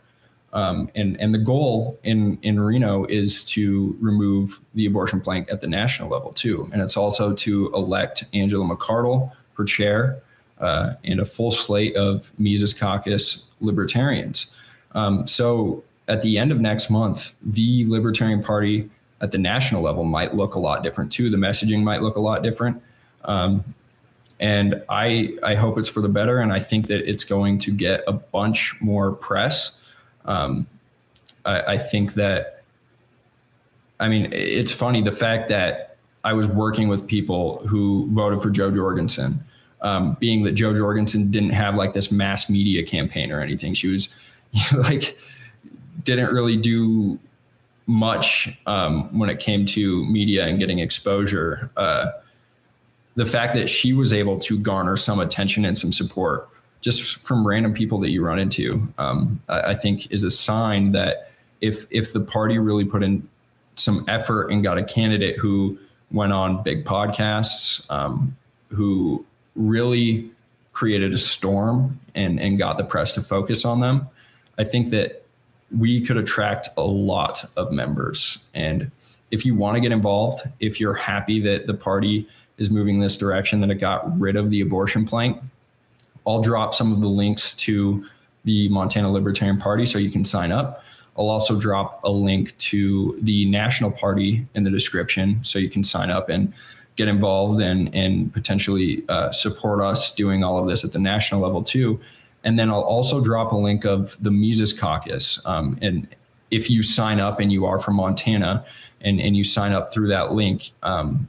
Um, 0.52 0.90
and 0.94 1.20
and 1.20 1.34
the 1.34 1.38
goal 1.38 1.98
in 2.02 2.38
in 2.42 2.58
Reno 2.58 3.04
is 3.04 3.44
to 3.46 3.96
remove 4.00 4.60
the 4.74 4.86
abortion 4.86 5.20
plank 5.20 5.50
at 5.50 5.60
the 5.60 5.66
national 5.66 6.08
level 6.08 6.32
too, 6.32 6.68
and 6.72 6.82
it's 6.82 6.96
also 6.96 7.34
to 7.34 7.72
elect 7.72 8.24
Angela 8.32 8.64
McArdle 8.64 9.32
for 9.54 9.64
chair 9.64 10.20
uh, 10.60 10.94
and 11.04 11.20
a 11.20 11.24
full 11.24 11.50
slate 11.50 11.96
of 11.96 12.30
Mises 12.38 12.72
Caucus 12.74 13.46
libertarians. 13.60 14.46
Um, 14.92 15.26
so 15.26 15.82
at 16.06 16.22
the 16.22 16.38
end 16.38 16.52
of 16.52 16.60
next 16.60 16.90
month, 16.90 17.34
the 17.42 17.86
Libertarian 17.88 18.42
Party 18.42 18.90
at 19.20 19.32
the 19.32 19.38
national 19.38 19.82
level 19.82 20.04
might 20.04 20.34
look 20.34 20.54
a 20.54 20.60
lot 20.60 20.82
different 20.82 21.12
too. 21.12 21.30
The 21.30 21.36
messaging 21.36 21.82
might 21.82 22.02
look 22.02 22.16
a 22.16 22.20
lot 22.20 22.42
different. 22.42 22.82
Um, 23.24 23.64
And 24.40 24.82
I, 24.88 25.36
I 25.42 25.54
hope 25.54 25.76
it's 25.78 25.90
for 25.90 26.00
the 26.00 26.08
better. 26.08 26.40
And 26.40 26.50
I 26.50 26.60
think 26.60 26.86
that 26.86 27.06
it's 27.06 27.24
going 27.24 27.58
to 27.58 27.70
get 27.70 28.02
a 28.06 28.12
bunch 28.12 28.74
more 28.80 29.12
press. 29.12 29.72
Um, 30.24 30.66
I, 31.44 31.74
I 31.74 31.78
think 31.78 32.14
that, 32.14 32.62
I 33.98 34.08
mean, 34.08 34.32
it's 34.32 34.72
funny 34.72 35.02
the 35.02 35.12
fact 35.12 35.50
that 35.50 35.98
I 36.24 36.32
was 36.32 36.46
working 36.48 36.88
with 36.88 37.06
people 37.06 37.58
who 37.68 38.08
voted 38.14 38.40
for 38.40 38.48
Jo 38.48 38.70
Jorgensen, 38.70 39.40
um, 39.82 40.16
being 40.20 40.44
that 40.44 40.52
Jo 40.52 40.74
Jorgensen 40.74 41.30
didn't 41.30 41.50
have 41.50 41.74
like 41.74 41.92
this 41.92 42.10
mass 42.10 42.48
media 42.48 42.82
campaign 42.82 43.32
or 43.32 43.40
anything. 43.40 43.74
She 43.74 43.88
was 43.88 44.08
like, 44.76 45.18
didn't 46.04 46.32
really 46.32 46.56
do 46.56 47.18
much 47.86 48.56
um, 48.66 49.18
when 49.18 49.28
it 49.28 49.40
came 49.40 49.66
to 49.66 50.04
media 50.06 50.46
and 50.46 50.58
getting 50.58 50.78
exposure. 50.78 51.70
Uh, 51.76 52.10
the 53.16 53.26
fact 53.26 53.54
that 53.54 53.68
she 53.68 53.92
was 53.92 54.12
able 54.12 54.38
to 54.38 54.58
garner 54.58 54.96
some 54.96 55.18
attention 55.18 55.64
and 55.64 55.76
some 55.76 55.92
support 55.92 56.48
just 56.80 57.16
from 57.16 57.46
random 57.46 57.74
people 57.74 57.98
that 58.00 58.10
you 58.10 58.24
run 58.24 58.38
into, 58.38 58.88
um, 58.96 59.40
I, 59.48 59.60
I, 59.60 59.74
think 59.74 60.10
is 60.10 60.24
a 60.24 60.30
sign 60.30 60.92
that 60.92 61.30
if 61.60 61.86
if 61.90 62.14
the 62.14 62.20
party 62.20 62.58
really 62.58 62.86
put 62.86 63.02
in 63.02 63.28
some 63.74 64.04
effort 64.08 64.48
and 64.50 64.62
got 64.62 64.78
a 64.78 64.84
candidate 64.84 65.36
who 65.36 65.78
went 66.10 66.32
on 66.32 66.62
big 66.62 66.84
podcasts, 66.84 67.84
um, 67.90 68.36
who 68.68 69.24
really 69.54 70.30
created 70.72 71.12
a 71.12 71.18
storm 71.18 72.00
and 72.14 72.40
and 72.40 72.58
got 72.58 72.78
the 72.78 72.84
press 72.84 73.14
to 73.14 73.20
focus 73.20 73.64
on 73.64 73.80
them, 73.80 74.08
I 74.58 74.64
think 74.64 74.90
that 74.90 75.24
we 75.76 76.00
could 76.00 76.16
attract 76.16 76.68
a 76.76 76.82
lot 76.82 77.44
of 77.56 77.70
members. 77.70 78.38
And 78.54 78.90
if 79.30 79.44
you 79.44 79.54
want 79.54 79.76
to 79.76 79.80
get 79.80 79.92
involved, 79.92 80.42
if 80.58 80.80
you're 80.80 80.94
happy 80.94 81.40
that 81.40 81.66
the 81.66 81.74
party 81.74 82.28
is 82.58 82.70
moving 82.70 83.00
this 83.00 83.16
direction, 83.16 83.60
that 83.60 83.70
it 83.70 83.76
got 83.76 84.18
rid 84.18 84.36
of 84.36 84.50
the 84.50 84.60
abortion 84.60 85.06
plank, 85.06 85.40
I'll 86.26 86.42
drop 86.42 86.74
some 86.74 86.92
of 86.92 87.00
the 87.00 87.08
links 87.08 87.54
to 87.54 88.04
the 88.44 88.68
Montana 88.68 89.10
Libertarian 89.10 89.58
Party 89.58 89.86
so 89.86 89.98
you 89.98 90.10
can 90.10 90.24
sign 90.24 90.52
up. 90.52 90.82
I'll 91.16 91.28
also 91.28 91.58
drop 91.58 92.00
a 92.04 92.10
link 92.10 92.56
to 92.58 93.18
the 93.22 93.44
National 93.46 93.90
Party 93.90 94.46
in 94.54 94.64
the 94.64 94.70
description 94.70 95.40
so 95.42 95.58
you 95.58 95.68
can 95.68 95.84
sign 95.84 96.10
up 96.10 96.28
and 96.28 96.52
get 97.00 97.08
involved 97.08 97.62
and, 97.62 97.94
and 97.94 98.30
potentially 98.30 99.02
uh, 99.08 99.32
support 99.32 99.80
us 99.80 100.14
doing 100.14 100.44
all 100.44 100.58
of 100.58 100.68
this 100.68 100.84
at 100.84 100.92
the 100.92 100.98
national 100.98 101.40
level 101.40 101.62
too. 101.62 101.98
And 102.44 102.58
then 102.58 102.68
I'll 102.68 102.82
also 102.82 103.22
drop 103.22 103.52
a 103.52 103.56
link 103.56 103.86
of 103.86 104.22
the 104.22 104.30
Mises 104.30 104.78
Caucus. 104.78 105.40
Um, 105.46 105.78
and 105.80 106.06
if 106.50 106.68
you 106.68 106.82
sign 106.82 107.18
up 107.18 107.40
and 107.40 107.50
you 107.50 107.64
are 107.64 107.78
from 107.78 107.94
Montana 107.94 108.66
and, 109.00 109.18
and 109.18 109.34
you 109.34 109.44
sign 109.44 109.72
up 109.72 109.94
through 109.94 110.08
that 110.08 110.34
link, 110.34 110.72
um, 110.82 111.26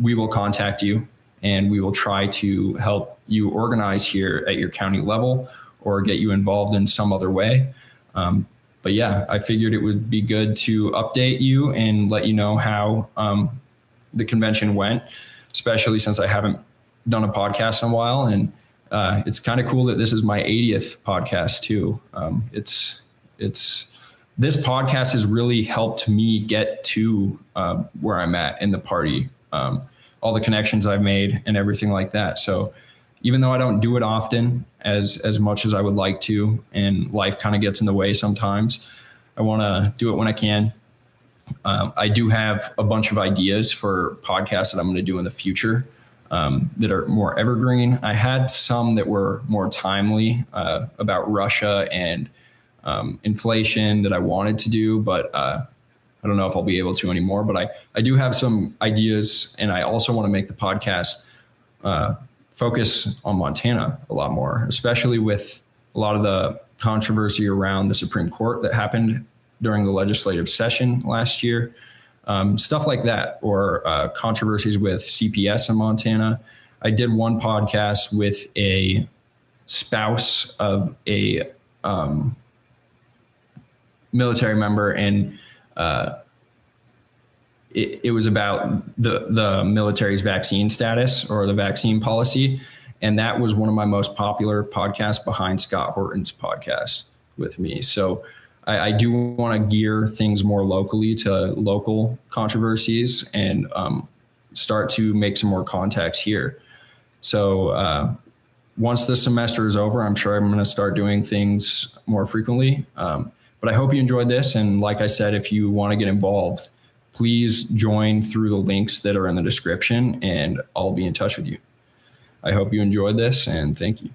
we 0.00 0.14
will 0.14 0.26
contact 0.26 0.82
you 0.82 1.06
and 1.44 1.70
we 1.70 1.78
will 1.78 1.92
try 1.92 2.26
to 2.26 2.74
help 2.74 3.20
you 3.28 3.50
organize 3.50 4.04
here 4.04 4.44
at 4.48 4.56
your 4.56 4.68
county 4.68 5.00
level 5.00 5.48
or 5.82 6.02
get 6.02 6.18
you 6.18 6.32
involved 6.32 6.74
in 6.74 6.88
some 6.88 7.12
other 7.12 7.30
way. 7.30 7.72
Um, 8.16 8.48
but 8.82 8.94
yeah, 8.94 9.26
I 9.28 9.38
figured 9.38 9.74
it 9.74 9.78
would 9.78 10.10
be 10.10 10.22
good 10.22 10.56
to 10.56 10.90
update 10.90 11.40
you 11.40 11.72
and 11.72 12.10
let 12.10 12.26
you 12.26 12.32
know 12.32 12.56
how 12.56 13.08
um, 13.16 13.60
the 14.14 14.24
convention 14.24 14.74
went, 14.74 15.02
especially 15.52 15.98
since 15.98 16.18
I 16.18 16.26
haven't 16.26 16.58
done 17.08 17.24
a 17.24 17.28
podcast 17.28 17.82
in 17.82 17.90
a 17.90 17.94
while. 17.94 18.26
And 18.26 18.52
uh, 18.90 19.22
it's 19.26 19.40
kind 19.40 19.60
of 19.60 19.66
cool 19.66 19.84
that 19.86 19.98
this 19.98 20.12
is 20.12 20.22
my 20.22 20.40
80th 20.40 20.98
podcast 20.98 21.62
too. 21.62 22.00
Um, 22.14 22.48
it's 22.52 23.02
it's 23.38 23.88
this 24.36 24.56
podcast 24.56 25.12
has 25.12 25.26
really 25.26 25.64
helped 25.64 26.08
me 26.08 26.38
get 26.38 26.82
to 26.84 27.38
uh, 27.56 27.82
where 28.00 28.18
I'm 28.20 28.34
at 28.34 28.60
in 28.62 28.70
the 28.70 28.78
party, 28.78 29.28
um, 29.52 29.82
all 30.20 30.32
the 30.32 30.40
connections 30.40 30.86
I've 30.86 31.02
made 31.02 31.42
and 31.44 31.56
everything 31.56 31.90
like 31.90 32.12
that. 32.12 32.38
So 32.38 32.72
even 33.22 33.40
though 33.40 33.52
I 33.52 33.58
don't 33.58 33.80
do 33.80 33.96
it 33.96 34.02
often 34.02 34.64
as 34.82 35.18
as 35.18 35.40
much 35.40 35.64
as 35.64 35.74
I 35.74 35.80
would 35.80 35.94
like 35.94 36.20
to, 36.22 36.62
and 36.72 37.12
life 37.12 37.38
kind 37.38 37.54
of 37.54 37.60
gets 37.60 37.80
in 37.80 37.86
the 37.86 37.94
way 37.94 38.14
sometimes, 38.14 38.86
I 39.36 39.42
want 39.42 39.62
to 39.62 39.94
do 39.98 40.10
it 40.10 40.16
when 40.16 40.28
I 40.28 40.32
can. 40.32 40.72
Um, 41.64 41.92
I 41.96 42.08
do 42.08 42.28
have 42.28 42.72
a 42.78 42.84
bunch 42.84 43.12
of 43.12 43.18
ideas 43.18 43.72
for 43.72 44.16
podcasts 44.22 44.72
that 44.72 44.78
I'm 44.78 44.86
going 44.86 44.96
to 44.96 45.02
do 45.02 45.18
in 45.18 45.24
the 45.24 45.30
future 45.30 45.86
um, 46.30 46.70
that 46.76 46.90
are 46.90 47.06
more 47.06 47.38
evergreen. 47.38 47.98
I 48.02 48.14
had 48.14 48.50
some 48.50 48.94
that 48.96 49.06
were 49.06 49.42
more 49.48 49.68
timely 49.68 50.44
uh, 50.52 50.86
about 50.98 51.30
Russia 51.30 51.88
and 51.90 52.28
um, 52.84 53.18
inflation 53.24 54.02
that 54.02 54.12
I 54.12 54.18
wanted 54.18 54.58
to 54.60 54.70
do, 54.70 55.00
but 55.00 55.34
uh, 55.34 55.64
I 56.22 56.26
don't 56.26 56.36
know 56.36 56.46
if 56.46 56.56
I'll 56.56 56.62
be 56.62 56.78
able 56.78 56.94
to 56.96 57.10
anymore. 57.10 57.44
But 57.44 57.56
I, 57.56 57.68
I 57.94 58.00
do 58.00 58.14
have 58.16 58.34
some 58.34 58.76
ideas, 58.82 59.54
and 59.58 59.72
I 59.72 59.82
also 59.82 60.12
want 60.12 60.26
to 60.26 60.30
make 60.30 60.48
the 60.48 60.54
podcast 60.54 61.22
uh, 61.84 62.14
focus 62.52 63.16
on 63.24 63.36
Montana 63.36 64.00
a 64.10 64.14
lot 64.14 64.32
more, 64.32 64.66
especially 64.68 65.18
with 65.18 65.62
a 65.94 65.98
lot 65.98 66.16
of 66.16 66.22
the 66.22 66.60
controversy 66.78 67.46
around 67.46 67.88
the 67.88 67.94
Supreme 67.94 68.30
Court 68.30 68.62
that 68.62 68.72
happened 68.72 69.26
during 69.60 69.84
the 69.84 69.90
legislative 69.90 70.48
session 70.48 71.00
last 71.00 71.42
year 71.42 71.74
um, 72.28 72.58
stuff 72.58 72.86
like 72.86 73.02
that, 73.04 73.38
or 73.42 73.86
uh, 73.88 74.08
controversies 74.10 74.78
with 74.78 75.00
CPS 75.00 75.70
in 75.70 75.76
Montana. 75.76 76.40
I 76.82 76.90
did 76.90 77.12
one 77.12 77.40
podcast 77.40 78.16
with 78.16 78.46
a 78.56 79.08
spouse 79.66 80.54
of 80.60 80.94
a 81.06 81.50
um, 81.82 82.36
military 84.12 84.54
member, 84.54 84.92
and 84.92 85.38
uh, 85.76 86.18
it, 87.70 88.00
it 88.04 88.10
was 88.10 88.26
about 88.26 88.82
the 89.02 89.26
the 89.30 89.64
military's 89.64 90.20
vaccine 90.20 90.68
status 90.68 91.28
or 91.30 91.46
the 91.46 91.54
vaccine 91.54 91.98
policy, 91.98 92.60
and 93.00 93.18
that 93.18 93.40
was 93.40 93.54
one 93.54 93.70
of 93.70 93.74
my 93.74 93.86
most 93.86 94.14
popular 94.14 94.62
podcasts 94.62 95.24
behind 95.24 95.62
Scott 95.62 95.94
Horton's 95.94 96.30
podcast 96.30 97.04
with 97.38 97.58
me. 97.58 97.80
So 97.80 98.22
I, 98.68 98.88
I 98.88 98.92
do 98.92 99.10
want 99.10 99.60
to 99.60 99.76
gear 99.76 100.06
things 100.06 100.44
more 100.44 100.64
locally 100.64 101.14
to 101.16 101.46
local 101.54 102.18
controversies 102.28 103.28
and 103.34 103.66
um, 103.74 104.06
start 104.52 104.90
to 104.90 105.14
make 105.14 105.36
some 105.36 105.50
more 105.50 105.64
contacts 105.64 106.20
here. 106.20 106.60
So 107.20 107.70
uh, 107.70 108.14
once 108.76 109.06
the 109.06 109.16
semester 109.16 109.66
is 109.66 109.76
over, 109.76 110.02
I'm 110.02 110.14
sure 110.14 110.36
I'm 110.36 110.46
going 110.46 110.58
to 110.58 110.64
start 110.64 110.94
doing 110.94 111.24
things 111.24 111.98
more 112.06 112.26
frequently. 112.26 112.84
Um, 112.96 113.32
but 113.60 113.70
I 113.70 113.74
hope 113.74 113.92
you 113.92 113.98
enjoyed 113.98 114.28
this. 114.28 114.54
And 114.54 114.80
like 114.80 115.00
I 115.00 115.08
said, 115.08 115.34
if 115.34 115.50
you 115.50 115.68
want 115.68 115.90
to 115.90 115.96
get 115.96 116.06
involved, 116.06 116.68
please 117.12 117.64
join 117.64 118.22
through 118.22 118.50
the 118.50 118.56
links 118.56 119.00
that 119.00 119.16
are 119.16 119.26
in 119.26 119.34
the 119.34 119.42
description 119.42 120.22
and 120.22 120.60
I'll 120.76 120.92
be 120.92 121.06
in 121.06 121.14
touch 121.14 121.36
with 121.36 121.46
you. 121.46 121.58
I 122.44 122.52
hope 122.52 122.72
you 122.72 122.80
enjoyed 122.80 123.16
this 123.16 123.48
and 123.48 123.76
thank 123.76 124.02
you. 124.02 124.10